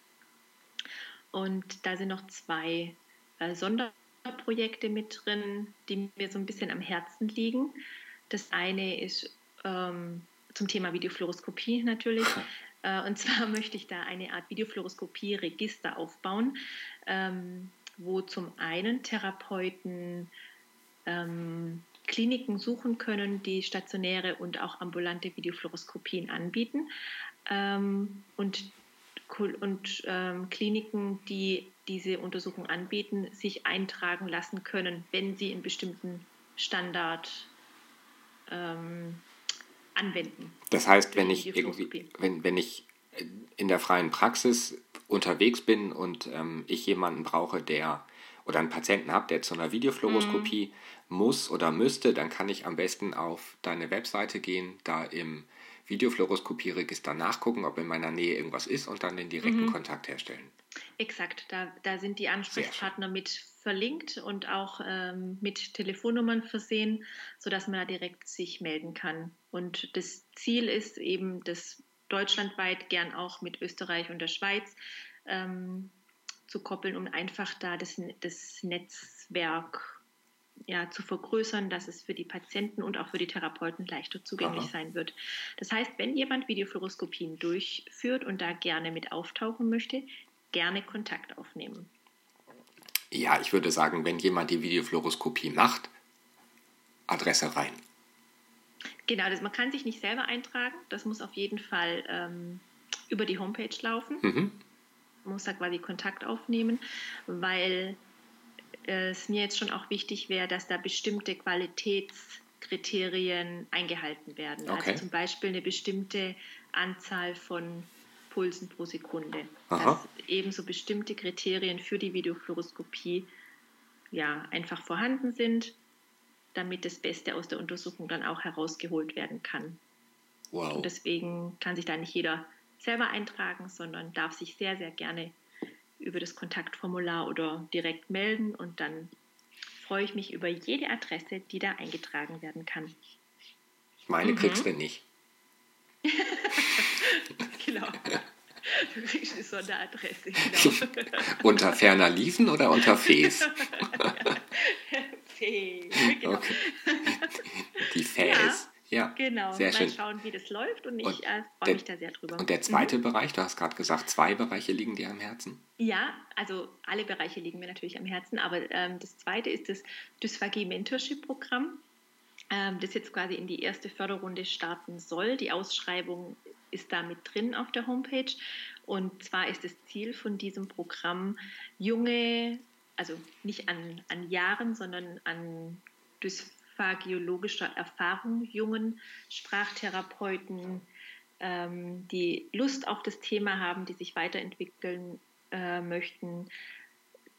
Und 1.31 1.85
da 1.85 1.97
sind 1.97 2.09
noch 2.09 2.25
zwei 2.27 2.95
äh, 3.39 3.55
Sonder 3.55 3.91
Projekte 4.45 4.89
mit 4.89 5.21
drin, 5.25 5.73
die 5.89 6.09
mir 6.15 6.31
so 6.31 6.39
ein 6.39 6.45
bisschen 6.45 6.71
am 6.71 6.79
Herzen 6.79 7.27
liegen. 7.27 7.73
Das 8.29 8.51
eine 8.51 9.01
ist 9.01 9.35
ähm, 9.65 10.21
zum 10.53 10.67
Thema 10.67 10.93
Videofluoroskopie 10.93 11.83
natürlich. 11.83 12.27
äh, 12.83 13.01
und 13.05 13.17
zwar 13.17 13.47
möchte 13.47 13.77
ich 13.77 13.87
da 13.87 14.01
eine 14.03 14.31
Art 14.33 14.49
Videofluoroskopie-Register 14.49 15.97
aufbauen, 15.97 16.57
ähm, 17.07 17.69
wo 17.97 18.21
zum 18.21 18.53
einen 18.57 19.03
Therapeuten 19.03 20.29
ähm, 21.05 21.83
Kliniken 22.07 22.59
suchen 22.59 22.97
können, 22.97 23.43
die 23.43 23.63
stationäre 23.63 24.35
und 24.35 24.61
auch 24.61 24.81
ambulante 24.81 25.31
Videofluoroskopien 25.35 26.29
anbieten. 26.29 26.89
Ähm, 27.49 28.23
und 28.37 28.71
und 29.39 30.03
ähm, 30.05 30.49
Kliniken, 30.51 31.19
die 31.27 31.65
diese 31.87 32.19
Untersuchung 32.19 32.67
anbieten, 32.67 33.27
sich 33.31 33.65
eintragen 33.65 34.27
lassen 34.27 34.63
können, 34.63 35.05
wenn 35.11 35.37
sie 35.37 35.51
einen 35.51 35.63
bestimmten 35.63 36.23
Standard 36.55 37.47
ähm, 38.51 39.15
anwenden. 39.95 40.53
Das 40.69 40.87
heißt, 40.87 41.15
wenn 41.15 41.31
ich 41.31 41.47
irgendwie, 41.47 42.07
wenn, 42.19 42.43
wenn 42.43 42.57
ich 42.57 42.85
in 43.57 43.67
der 43.67 43.79
freien 43.79 44.11
Praxis 44.11 44.77
unterwegs 45.07 45.61
bin 45.61 45.91
und 45.91 46.27
ähm, 46.27 46.63
ich 46.67 46.85
jemanden 46.85 47.23
brauche, 47.23 47.61
der 47.61 48.05
oder 48.45 48.59
einen 48.59 48.69
Patienten 48.69 49.11
habe, 49.11 49.27
der 49.27 49.41
zu 49.41 49.53
einer 49.53 49.71
Videofluoroskopie 49.71 50.67
mm. 50.67 51.02
Muss 51.13 51.49
oder 51.49 51.71
müsste, 51.71 52.13
dann 52.13 52.29
kann 52.29 52.49
ich 52.49 52.65
am 52.65 52.75
besten 52.75 53.13
auf 53.13 53.57
deine 53.61 53.89
Webseite 53.91 54.39
gehen, 54.39 54.77
da 54.83 55.05
im 55.05 55.45
Videofluoroskopie-Register 55.87 57.13
nachgucken, 57.13 57.65
ob 57.65 57.77
in 57.77 57.87
meiner 57.87 58.11
Nähe 58.11 58.35
irgendwas 58.35 58.67
ist 58.67 58.87
und 58.87 59.03
dann 59.03 59.17
den 59.17 59.29
direkten 59.29 59.65
mhm. 59.65 59.71
Kontakt 59.71 60.07
herstellen. 60.07 60.51
Exakt, 60.97 61.45
da, 61.49 61.71
da 61.83 61.99
sind 61.99 62.19
die 62.19 62.29
Ansprechpartner 62.29 63.07
mit 63.07 63.29
verlinkt 63.61 64.17
und 64.17 64.49
auch 64.49 64.81
ähm, 64.85 65.37
mit 65.41 65.73
Telefonnummern 65.73 66.43
versehen, 66.43 67.05
sodass 67.39 67.67
man 67.67 67.79
da 67.79 67.85
direkt 67.85 68.27
sich 68.27 68.59
melden 68.59 68.93
kann. 68.93 69.31
Und 69.51 69.95
das 69.95 70.29
Ziel 70.35 70.67
ist 70.67 70.97
eben, 70.97 71.43
das 71.43 71.81
deutschlandweit, 72.09 72.89
gern 72.89 73.13
auch 73.13 73.41
mit 73.41 73.61
Österreich 73.61 74.09
und 74.09 74.19
der 74.19 74.27
Schweiz 74.27 74.75
ähm, 75.25 75.91
zu 76.47 76.61
koppeln, 76.61 76.97
um 76.97 77.07
einfach 77.07 77.53
da 77.55 77.77
das, 77.77 77.99
das 78.19 78.59
Netzwerk 78.63 79.92
ja, 80.65 80.89
zu 80.89 81.01
vergrößern, 81.01 81.69
dass 81.69 81.87
es 81.87 82.01
für 82.01 82.13
die 82.13 82.23
Patienten 82.23 82.83
und 82.83 82.97
auch 82.97 83.09
für 83.09 83.17
die 83.17 83.27
Therapeuten 83.27 83.85
leichter 83.85 84.23
zugänglich 84.23 84.63
Aha. 84.63 84.69
sein 84.71 84.93
wird. 84.93 85.13
Das 85.57 85.71
heißt, 85.71 85.91
wenn 85.97 86.15
jemand 86.15 86.47
Videofluoroskopien 86.47 87.37
durchführt 87.37 88.23
und 88.23 88.41
da 88.41 88.53
gerne 88.53 88.91
mit 88.91 89.11
auftauchen 89.11 89.69
möchte, 89.69 90.03
gerne 90.51 90.81
Kontakt 90.81 91.37
aufnehmen. 91.37 91.89
Ja, 93.11 93.39
ich 93.41 93.53
würde 93.53 93.71
sagen, 93.71 94.05
wenn 94.05 94.19
jemand 94.19 94.49
die 94.49 94.61
Videofluoroskopie 94.61 95.51
macht, 95.51 95.89
Adresse 97.07 97.55
rein. 97.55 97.73
Genau, 99.05 99.29
das, 99.29 99.41
man 99.41 99.51
kann 99.51 99.71
sich 99.71 99.85
nicht 99.85 99.99
selber 99.99 100.25
eintragen. 100.25 100.75
Das 100.89 101.05
muss 101.05 101.21
auf 101.21 101.33
jeden 101.33 101.59
Fall 101.59 102.03
ähm, 102.07 102.59
über 103.09 103.25
die 103.25 103.37
Homepage 103.37 103.75
laufen. 103.81 104.17
Mhm. 104.21 104.51
Man 105.25 105.33
muss 105.33 105.43
da 105.43 105.53
quasi 105.53 105.77
Kontakt 105.79 106.25
aufnehmen, 106.25 106.79
weil 107.27 107.95
es 108.85 109.29
mir 109.29 109.41
jetzt 109.41 109.57
schon 109.57 109.71
auch 109.71 109.89
wichtig 109.89 110.29
wäre, 110.29 110.47
dass 110.47 110.67
da 110.67 110.77
bestimmte 110.77 111.33
Qualitätskriterien 111.35 113.65
eingehalten 113.71 114.37
werden. 114.37 114.69
Also 114.69 114.73
okay. 114.73 114.91
Also 114.91 115.01
zum 115.01 115.09
Beispiel 115.09 115.49
eine 115.49 115.61
bestimmte 115.61 116.35
Anzahl 116.71 117.35
von 117.35 117.83
Pulsen 118.29 118.69
pro 118.69 118.85
Sekunde. 118.85 119.45
Aha. 119.69 119.91
Dass 119.91 120.07
ebenso 120.27 120.63
bestimmte 120.63 121.15
Kriterien 121.15 121.79
für 121.79 121.99
die 121.99 122.13
Videofluoroskopie 122.13 123.25
ja, 124.11 124.47
einfach 124.51 124.81
vorhanden 124.81 125.33
sind, 125.33 125.73
damit 126.53 126.85
das 126.85 126.95
Beste 126.95 127.35
aus 127.35 127.47
der 127.47 127.59
Untersuchung 127.59 128.07
dann 128.07 128.23
auch 128.23 128.41
herausgeholt 128.41 129.15
werden 129.15 129.43
kann. 129.43 129.77
Wow. 130.51 130.75
Und 130.75 130.85
deswegen 130.85 131.57
kann 131.59 131.75
sich 131.75 131.85
da 131.85 131.97
nicht 131.97 132.13
jeder 132.13 132.45
selber 132.77 133.07
eintragen, 133.07 133.69
sondern 133.69 134.13
darf 134.13 134.33
sich 134.33 134.55
sehr, 134.55 134.77
sehr 134.77 134.91
gerne 134.91 135.31
über 136.03 136.19
das 136.19 136.35
Kontaktformular 136.35 137.27
oder 137.27 137.67
direkt 137.73 138.09
melden 138.09 138.53
und 138.55 138.79
dann 138.79 139.09
freue 139.87 140.03
ich 140.03 140.15
mich 140.15 140.33
über 140.33 140.47
jede 140.47 140.89
Adresse, 140.89 141.39
die 141.51 141.59
da 141.59 141.71
eingetragen 141.73 142.41
werden 142.41 142.65
kann. 142.65 142.93
Meine 144.07 144.31
mhm. 144.31 144.35
kriegst 144.37 144.65
du 144.65 144.73
nicht. 144.73 145.03
genau. 147.65 147.87
Du 148.93 149.01
kriegst 149.01 149.33
eine 149.33 149.43
Sonderadresse. 149.43 150.31
Genau. 150.31 151.11
unter 151.43 151.73
ferner 151.73 152.09
Liefen 152.09 152.49
oder 152.49 152.71
unter 152.71 152.97
Fes? 152.97 153.39
Fes, 155.35 155.93
genau. 156.19 156.33
Okay. 156.35 156.55
Die 157.93 158.03
Fes. 158.03 158.27
Ja. 158.37 158.72
Ja, 158.93 159.13
genau. 159.17 159.51
Sehr 159.53 159.71
Mal 159.71 159.77
schön. 159.77 159.89
schauen, 159.89 160.23
wie 160.23 160.31
das 160.31 160.49
läuft 160.49 160.85
und 160.87 160.99
ich 160.99 161.23
äh, 161.23 161.43
freue 161.59 161.73
mich 161.73 161.83
da 161.83 161.97
sehr 161.97 162.11
drüber. 162.11 162.39
Und 162.39 162.49
der 162.49 162.61
zweite 162.61 162.97
mhm. 162.97 163.03
Bereich, 163.03 163.33
du 163.33 163.41
hast 163.41 163.57
gerade 163.57 163.75
gesagt, 163.75 164.09
zwei 164.09 164.35
Bereiche 164.35 164.71
liegen 164.71 164.95
dir 164.95 165.09
am 165.09 165.19
Herzen? 165.19 165.59
Ja, 165.77 166.13
also 166.35 166.67
alle 166.85 167.03
Bereiche 167.03 167.39
liegen 167.39 167.59
mir 167.59 167.67
natürlich 167.67 167.97
am 167.97 168.05
Herzen, 168.05 168.39
aber 168.39 168.71
ähm, 168.71 168.99
das 168.99 169.17
zweite 169.17 169.49
ist 169.49 169.69
das 169.69 169.83
Dysphagie-Mentorship-Programm, 170.21 171.77
ähm, 172.49 172.79
das 172.79 172.93
jetzt 172.93 173.13
quasi 173.13 173.35
in 173.35 173.47
die 173.47 173.61
erste 173.61 173.89
Förderrunde 173.89 174.45
starten 174.45 174.99
soll. 174.99 175.37
Die 175.37 175.51
Ausschreibung 175.51 176.35
ist 176.71 176.91
da 176.91 177.03
mit 177.03 177.17
drin 177.23 177.55
auf 177.55 177.71
der 177.71 177.87
Homepage. 177.87 178.31
Und 178.85 179.23
zwar 179.23 179.47
ist 179.47 179.63
das 179.63 179.71
Ziel 179.85 180.13
von 180.13 180.37
diesem 180.37 180.67
Programm, 180.67 181.37
junge, 181.77 182.59
also 182.97 183.13
nicht 183.43 183.69
an, 183.69 184.01
an 184.09 184.29
Jahren, 184.29 184.75
sondern 184.75 185.21
an 185.23 185.81
Dysphagie 186.21 186.62
phagiologischer 186.75 187.69
Erfahrung 187.75 188.47
jungen 188.51 188.99
Sprachtherapeuten, 189.29 190.81
ähm, 191.39 192.07
die 192.09 192.47
Lust 192.53 192.87
auf 192.87 193.03
das 193.03 193.19
Thema 193.19 193.59
haben, 193.59 193.85
die 193.85 193.93
sich 193.93 194.15
weiterentwickeln 194.15 195.19
äh, 195.51 195.81
möchten, 195.81 196.47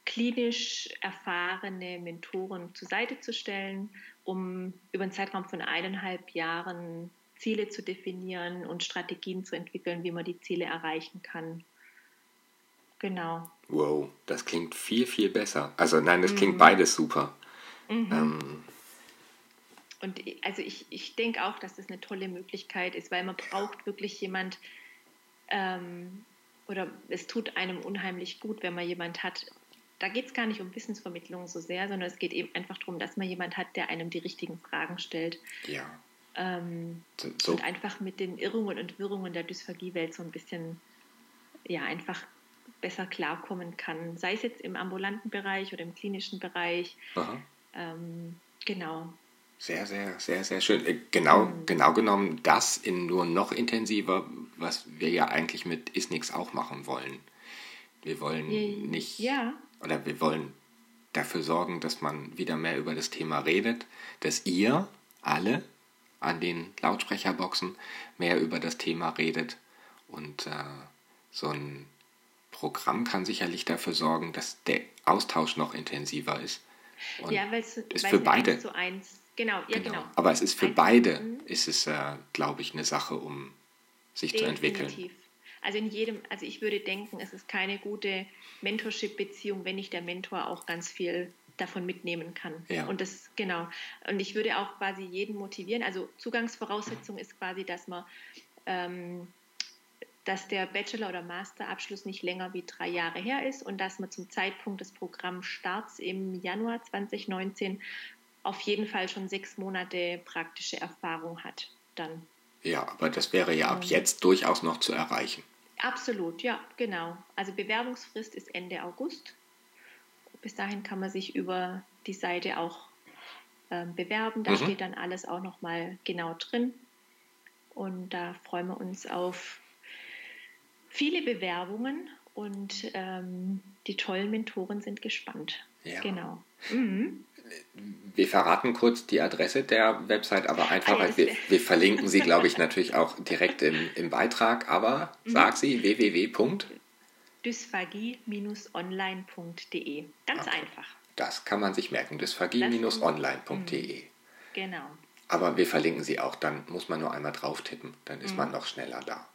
klinisch 0.04 0.88
erfahrene 1.00 1.98
Mentoren 1.98 2.74
zur 2.74 2.88
Seite 2.88 3.20
zu 3.20 3.32
stellen, 3.32 3.88
um 4.24 4.74
über 4.92 5.04
einen 5.04 5.12
Zeitraum 5.12 5.44
von 5.44 5.62
eineinhalb 5.62 6.30
Jahren 6.30 7.10
Ziele 7.38 7.68
zu 7.68 7.82
definieren 7.82 8.66
und 8.66 8.82
Strategien 8.84 9.44
zu 9.44 9.56
entwickeln, 9.56 10.02
wie 10.04 10.10
man 10.10 10.24
die 10.24 10.40
Ziele 10.40 10.64
erreichen 10.64 11.22
kann. 11.22 11.64
Genau. 12.98 13.50
Wow, 13.68 14.08
das 14.26 14.44
klingt 14.44 14.74
viel, 14.74 15.06
viel 15.06 15.28
besser. 15.28 15.72
Also 15.76 16.00
nein, 16.00 16.22
das 16.22 16.34
klingt 16.34 16.54
mhm. 16.54 16.58
beides 16.58 16.94
super. 16.94 17.34
Mhm. 17.88 18.08
Ähm, 18.12 18.64
und 20.04 20.20
also 20.42 20.60
ich, 20.60 20.84
ich 20.90 21.16
denke 21.16 21.44
auch, 21.44 21.58
dass 21.58 21.76
das 21.76 21.88
eine 21.88 22.00
tolle 22.00 22.28
Möglichkeit 22.28 22.94
ist, 22.94 23.10
weil 23.10 23.24
man 23.24 23.36
braucht 23.36 23.86
wirklich 23.86 24.20
jemand, 24.20 24.58
ähm, 25.48 26.24
oder 26.68 26.88
es 27.08 27.26
tut 27.26 27.56
einem 27.56 27.80
unheimlich 27.80 28.38
gut, 28.38 28.62
wenn 28.62 28.74
man 28.74 28.86
jemand 28.86 29.22
hat. 29.22 29.46
Da 29.98 30.08
geht 30.08 30.26
es 30.26 30.34
gar 30.34 30.46
nicht 30.46 30.60
um 30.60 30.74
Wissensvermittlung 30.74 31.46
so 31.46 31.58
sehr, 31.60 31.88
sondern 31.88 32.06
es 32.08 32.18
geht 32.18 32.32
eben 32.34 32.54
einfach 32.54 32.76
darum, 32.78 32.98
dass 32.98 33.16
man 33.16 33.26
jemand 33.26 33.56
hat, 33.56 33.74
der 33.76 33.88
einem 33.88 34.10
die 34.10 34.18
richtigen 34.18 34.58
Fragen 34.58 34.98
stellt. 34.98 35.38
Ja. 35.66 35.98
Ähm, 36.36 37.02
so. 37.40 37.52
Und 37.52 37.64
einfach 37.64 38.00
mit 38.00 38.20
den 38.20 38.38
Irrungen 38.38 38.78
und 38.78 38.98
Wirrungen 38.98 39.32
der 39.32 39.44
Dysphagiewelt 39.44 40.12
so 40.12 40.22
ein 40.22 40.30
bisschen, 40.30 40.80
ja, 41.66 41.82
einfach 41.84 42.22
besser 42.82 43.06
klarkommen 43.06 43.78
kann. 43.78 44.18
Sei 44.18 44.34
es 44.34 44.42
jetzt 44.42 44.60
im 44.60 44.76
ambulanten 44.76 45.30
Bereich 45.30 45.72
oder 45.72 45.82
im 45.82 45.94
klinischen 45.94 46.40
Bereich. 46.40 46.96
Ähm, 47.72 48.38
genau. 48.66 49.12
Sehr, 49.64 49.86
sehr, 49.86 50.20
sehr, 50.20 50.44
sehr 50.44 50.60
schön. 50.60 50.84
Äh, 50.84 50.98
genau, 51.10 51.46
mhm. 51.46 51.64
genau 51.64 51.94
genommen 51.94 52.40
das 52.42 52.76
in 52.76 53.06
nur 53.06 53.24
noch 53.24 53.50
intensiver, 53.50 54.28
was 54.58 54.84
wir 54.98 55.08
ja 55.08 55.28
eigentlich 55.28 55.64
mit 55.64 55.88
Ist 55.88 56.10
nix 56.10 56.30
auch 56.30 56.52
machen 56.52 56.86
wollen. 56.86 57.18
Wir 58.02 58.20
wollen 58.20 58.46
nicht, 58.90 59.18
ja. 59.18 59.54
oder 59.80 60.04
wir 60.04 60.20
wollen 60.20 60.52
dafür 61.14 61.42
sorgen, 61.42 61.80
dass 61.80 62.02
man 62.02 62.36
wieder 62.36 62.58
mehr 62.58 62.76
über 62.76 62.94
das 62.94 63.08
Thema 63.08 63.38
redet, 63.38 63.86
dass 64.20 64.44
ihr 64.44 64.86
alle 65.22 65.64
an 66.20 66.40
den 66.40 66.74
Lautsprecherboxen 66.82 67.74
mehr 68.18 68.38
über 68.38 68.58
das 68.58 68.76
Thema 68.76 69.08
redet. 69.08 69.56
Und 70.08 70.46
äh, 70.46 70.50
so 71.32 71.48
ein 71.48 71.86
Programm 72.50 73.04
kann 73.04 73.24
sicherlich 73.24 73.64
dafür 73.64 73.94
sorgen, 73.94 74.34
dass 74.34 74.62
der 74.64 74.82
Austausch 75.06 75.56
noch 75.56 75.72
intensiver 75.72 76.38
ist. 76.38 76.60
Und 77.22 77.32
ja, 77.32 77.50
weil 77.50 77.60
es 77.60 77.78
ist 77.78 78.06
für 78.06 78.20
beide. 78.20 78.58
Zu 78.58 78.74
eins 78.74 79.23
Genau, 79.36 79.60
ja, 79.68 79.78
genau. 79.78 79.90
genau. 79.90 80.04
Aber 80.16 80.30
es 80.30 80.40
ist 80.40 80.58
für 80.58 80.68
beide, 80.68 81.20
mhm. 81.20 81.40
ist 81.46 81.68
es, 81.68 81.86
äh, 81.86 82.16
glaube 82.32 82.62
ich, 82.62 82.72
eine 82.72 82.84
Sache, 82.84 83.16
um 83.16 83.52
sich 84.14 84.32
Definitiv. 84.32 84.76
zu 84.76 84.82
entwickeln. 84.82 85.10
Also 85.62 85.78
in 85.78 85.88
jedem, 85.88 86.20
also 86.28 86.44
ich 86.44 86.60
würde 86.60 86.80
denken, 86.80 87.20
es 87.20 87.32
ist 87.32 87.48
keine 87.48 87.78
gute 87.78 88.26
Mentorship-Beziehung, 88.60 89.64
wenn 89.64 89.76
nicht 89.76 89.92
der 89.92 90.02
Mentor 90.02 90.48
auch 90.48 90.66
ganz 90.66 90.90
viel 90.90 91.32
davon 91.56 91.86
mitnehmen 91.86 92.34
kann. 92.34 92.52
Ja. 92.68 92.86
Und 92.86 93.00
das, 93.00 93.30
genau. 93.36 93.66
Und 94.08 94.20
ich 94.20 94.34
würde 94.34 94.58
auch 94.58 94.76
quasi 94.76 95.02
jeden 95.02 95.36
motivieren. 95.36 95.82
Also 95.82 96.08
Zugangsvoraussetzung 96.18 97.16
ist 97.16 97.38
quasi, 97.38 97.64
dass 97.64 97.88
man 97.88 98.04
ähm, 98.66 99.26
dass 100.24 100.48
der 100.48 100.66
Bachelor- 100.66 101.10
oder 101.10 101.22
Masterabschluss 101.22 102.06
nicht 102.06 102.22
länger 102.22 102.52
wie 102.54 102.64
drei 102.66 102.88
Jahre 102.88 103.18
her 103.18 103.46
ist 103.46 103.62
und 103.62 103.78
dass 103.78 103.98
man 103.98 104.10
zum 104.10 104.30
Zeitpunkt 104.30 104.80
des 104.80 104.90
Programmstarts 104.90 105.98
im 105.98 106.40
Januar 106.40 106.82
2019 106.82 107.80
auf 108.44 108.60
jeden 108.60 108.86
Fall 108.86 109.08
schon 109.08 109.28
sechs 109.28 109.58
Monate 109.58 110.20
praktische 110.24 110.80
Erfahrung 110.80 111.42
hat. 111.42 111.68
Dann. 111.96 112.26
Ja, 112.62 112.86
aber 112.88 113.10
das 113.10 113.32
wäre 113.32 113.54
ja 113.54 113.68
ab 113.68 113.84
jetzt 113.84 114.22
durchaus 114.22 114.62
noch 114.62 114.78
zu 114.78 114.92
erreichen. 114.92 115.42
Absolut, 115.78 116.42
ja, 116.42 116.60
genau. 116.76 117.16
Also 117.36 117.52
Bewerbungsfrist 117.52 118.34
ist 118.34 118.54
Ende 118.54 118.82
August. 118.84 119.34
Bis 120.40 120.54
dahin 120.54 120.82
kann 120.82 121.00
man 121.00 121.10
sich 121.10 121.34
über 121.34 121.82
die 122.06 122.12
Seite 122.12 122.58
auch 122.58 122.86
äh, 123.70 123.86
bewerben. 123.86 124.44
Da 124.44 124.52
mhm. 124.52 124.56
steht 124.56 124.80
dann 124.80 124.94
alles 124.94 125.26
auch 125.26 125.42
nochmal 125.42 125.98
genau 126.04 126.34
drin. 126.34 126.74
Und 127.74 128.10
da 128.10 128.34
freuen 128.44 128.68
wir 128.68 128.80
uns 128.80 129.06
auf 129.06 129.60
viele 130.88 131.22
Bewerbungen 131.22 132.08
und 132.34 132.90
ähm, 132.94 133.60
die 133.86 133.96
tollen 133.96 134.30
Mentoren 134.30 134.80
sind 134.80 135.02
gespannt. 135.02 135.64
Ja. 135.82 136.00
Genau. 136.00 136.42
Mhm 136.70 137.24
wir 138.14 138.28
verraten 138.28 138.74
kurz 138.74 139.06
die 139.06 139.20
Adresse 139.20 139.64
der 139.64 140.08
Website, 140.08 140.48
aber 140.48 140.70
einfach, 140.70 141.00
ah, 141.00 141.08
wir, 141.16 141.34
wir, 141.48 141.60
verlinken 141.60 142.06
sie, 142.08 142.20
glaube 142.20 142.46
ich, 142.46 142.56
natürlich 142.58 142.94
auch 142.94 143.16
direkt 143.18 143.62
im, 143.62 143.90
im 143.94 144.10
Beitrag. 144.10 144.68
Aber 144.68 145.10
mhm. 145.24 145.30
sag 145.30 145.56
sie 145.56 145.82
www. 145.82 146.30
dysphagie-online.de. 147.44 150.04
Ganz 150.26 150.46
okay. 150.46 150.60
einfach. 150.60 150.86
Das 151.16 151.44
kann 151.44 151.58
man 151.60 151.74
sich 151.74 151.90
merken, 151.90 152.18
dysphagie-online.de. 152.18 154.04
Genau. 154.54 154.84
Aber 155.28 155.56
wir 155.56 155.66
verlinken 155.66 156.04
sie 156.04 156.20
auch, 156.20 156.36
dann 156.36 156.62
muss 156.68 156.88
man 156.88 157.00
nur 157.00 157.12
einmal 157.12 157.32
drauf 157.32 157.62
tippen, 157.62 157.94
dann 158.04 158.20
ist 158.20 158.30
mhm. 158.32 158.36
man 158.36 158.52
noch 158.52 158.66
schneller 158.66 159.00
da. 159.04 159.26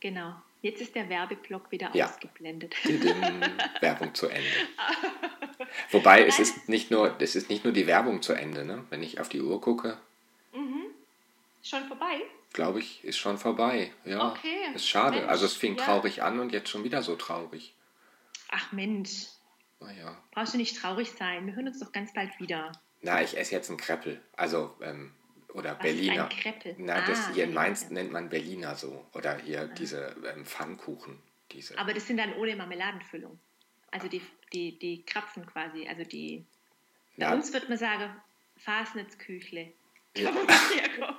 Genau. 0.00 0.34
Jetzt 0.62 0.80
ist 0.80 0.94
der 0.94 1.08
Werbeblock 1.08 1.70
wieder 1.70 1.90
ja. 1.94 2.06
ausgeblendet. 2.06 2.74
Werbung 3.80 4.14
zu 4.14 4.28
Ende. 4.28 4.48
Wobei 5.90 6.26
es 6.26 6.38
ist 6.38 6.68
nicht 6.68 6.90
nur, 6.90 7.14
es 7.20 7.36
ist 7.36 7.50
nicht 7.50 7.64
nur 7.64 7.72
die 7.72 7.86
Werbung 7.86 8.22
zu 8.22 8.32
Ende, 8.32 8.64
ne? 8.64 8.84
Wenn 8.90 9.02
ich 9.02 9.20
auf 9.20 9.28
die 9.28 9.40
Uhr 9.40 9.60
gucke. 9.60 9.98
Mhm. 10.54 10.86
Schon 11.62 11.84
vorbei? 11.86 12.22
Glaube 12.52 12.78
ich, 12.78 13.04
ist 13.04 13.18
schon 13.18 13.38
vorbei. 13.38 13.92
Ja. 14.04 14.30
Okay. 14.32 14.72
Ist 14.74 14.88
schade. 14.88 15.18
Mensch. 15.18 15.28
Also 15.28 15.46
es 15.46 15.54
fing 15.54 15.76
ja. 15.76 15.84
traurig 15.84 16.22
an 16.22 16.40
und 16.40 16.52
jetzt 16.52 16.70
schon 16.70 16.84
wieder 16.84 17.02
so 17.02 17.16
traurig. 17.16 17.74
Ach 18.50 18.72
Mensch. 18.72 19.26
Naja. 19.80 20.16
Brauchst 20.32 20.54
du 20.54 20.58
nicht 20.58 20.76
traurig 20.76 21.12
sein. 21.12 21.46
Wir 21.46 21.54
hören 21.54 21.68
uns 21.68 21.80
doch 21.80 21.92
ganz 21.92 22.14
bald 22.14 22.38
wieder. 22.40 22.72
Na, 23.02 23.22
ich 23.22 23.36
esse 23.36 23.52
jetzt 23.52 23.68
einen 23.68 23.78
Kreppel. 23.78 24.20
Also, 24.36 24.74
ähm, 24.80 25.12
oder 25.56 25.72
Was 25.72 25.78
Berliner. 25.78 26.14
Ist 26.14 26.20
ein 26.20 26.28
Kreppel? 26.28 26.74
Na, 26.78 27.06
das 27.06 27.18
ah, 27.18 27.32
hier 27.34 27.44
in 27.44 27.54
Mainz 27.54 27.82
ja. 27.82 27.88
nennt 27.90 28.12
man 28.12 28.28
Berliner 28.28 28.76
so. 28.76 29.06
Oder 29.14 29.38
hier 29.38 29.62
ah. 29.62 29.74
diese 29.74 30.14
ähm, 30.34 30.44
Pfannkuchen. 30.44 31.18
Diese. 31.52 31.78
Aber 31.78 31.94
das 31.94 32.06
sind 32.06 32.18
dann 32.18 32.34
ohne 32.34 32.54
Marmeladenfüllung. 32.56 33.38
Also 33.90 34.08
die, 34.08 34.20
die, 34.52 34.78
die 34.78 35.02
Krapfen 35.04 35.46
quasi, 35.46 35.88
also 35.88 36.04
die. 36.04 36.44
Bei 37.16 37.26
ja. 37.26 37.34
uns 37.34 37.52
wird 37.52 37.68
man 37.68 37.78
sagen, 37.78 38.10
Fasnitzküchle. 38.58 39.72
Ja. 40.16 40.32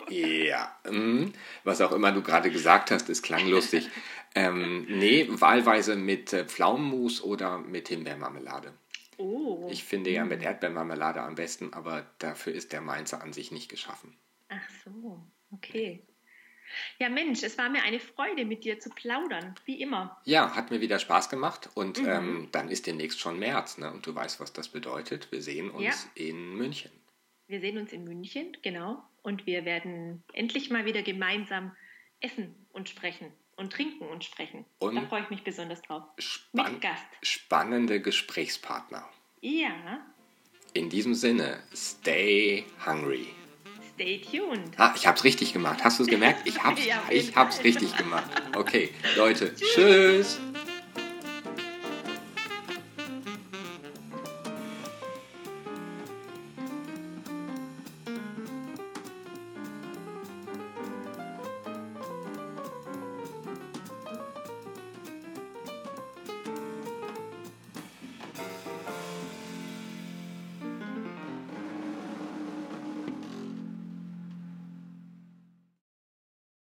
ja. 0.10 0.80
Mhm. 0.90 1.34
Was 1.64 1.82
auch 1.82 1.92
immer 1.92 2.12
du 2.12 2.22
gerade 2.22 2.52
gesagt 2.52 2.92
hast, 2.92 3.10
ist 3.10 3.24
klanglustig. 3.24 3.90
ähm, 4.36 4.86
nee, 4.90 5.28
wahlweise 5.30 5.96
mit 5.96 6.34
äh, 6.34 6.46
Pflaumenmus 6.46 7.24
oder 7.24 7.58
mit 7.58 7.88
Himbeermarmelade. 7.90 8.74
Oh. 9.18 9.68
Ich 9.72 9.84
finde 9.84 10.12
ja 10.12 10.26
mit 10.26 10.40
mhm. 10.40 10.46
Erdbeermarmelade 10.46 11.22
am 11.22 11.36
besten, 11.36 11.74
aber 11.74 12.06
dafür 12.20 12.54
ist 12.54 12.74
der 12.74 12.82
Mainzer 12.82 13.22
an 13.22 13.34
sich 13.34 13.52
nicht 13.52 13.70
geschaffen. 13.70 14.16
Ach 14.50 14.70
so, 14.84 15.22
okay. 15.52 16.04
Ja, 17.00 17.10
Mensch, 17.10 17.44
es 17.44 17.58
war 17.58 17.70
mir 17.70 17.84
eine 17.84 18.00
Freude, 18.00 18.46
mit 18.46 18.64
dir 18.64 18.80
zu 18.80 18.90
plaudern, 18.90 19.56
wie 19.66 19.82
immer. 19.82 20.20
Ja, 20.26 20.54
hat 20.56 20.70
mir 20.70 20.82
wieder 20.82 21.00
Spaß 21.00 21.30
gemacht 21.30 21.70
und 21.76 22.02
mhm. 22.02 22.08
ähm, 22.08 22.50
dann 22.52 22.70
ist 22.70 22.88
demnächst 22.88 23.20
schon 23.20 23.40
März, 23.40 23.78
ne? 23.78 23.92
Und 23.92 24.06
du 24.06 24.14
weißt, 24.14 24.40
was 24.40 24.54
das 24.54 24.70
bedeutet. 24.70 25.32
Wir 25.32 25.42
sehen 25.42 25.70
uns 25.70 26.10
ja. 26.16 26.26
in 26.26 26.56
München. 26.56 26.92
Wir 27.48 27.62
sehen 27.62 27.78
uns 27.78 27.94
in 27.94 28.04
München, 28.04 28.58
genau. 28.62 29.02
Und 29.22 29.46
wir 29.46 29.64
werden 29.66 30.24
endlich 30.34 30.70
mal 30.70 30.86
wieder 30.86 31.02
gemeinsam 31.02 31.76
essen 32.20 32.56
und 32.72 32.90
sprechen 32.90 33.32
und 33.56 33.72
trinken 33.74 34.08
und 34.08 34.24
sprechen. 34.24 34.66
Und 34.80 34.96
da 34.96 35.02
freue 35.08 35.24
ich 35.24 35.30
mich 35.30 35.44
besonders 35.44 35.82
drauf. 35.82 36.04
Spann 36.18 36.74
Mit 36.74 36.82
Gast. 36.82 37.06
Spannende 37.22 38.02
Gesprächspartner. 38.02 39.08
Ja. 39.42 40.06
In 40.74 40.90
diesem 40.90 41.14
Sinne, 41.14 41.64
stay 41.74 42.66
hungry. 42.86 43.28
Stay 43.98 44.22
tuned. 44.22 44.76
Ah, 44.78 44.94
ich 44.96 45.08
hab's 45.08 45.24
richtig 45.24 45.54
gemacht. 45.54 45.84
Hast 45.84 45.98
du 45.98 46.04
es 46.04 46.10
gemerkt? 46.10 46.42
Ich 46.48 46.64
hab's, 46.64 46.86
ja, 46.86 47.02
ich 47.10 47.36
hab's 47.36 47.64
richtig 47.64 47.98
gemacht. 47.98 48.30
Okay, 48.56 48.92
Leute, 49.16 49.56
tschüss. 49.56 49.74
tschüss. 49.74 50.40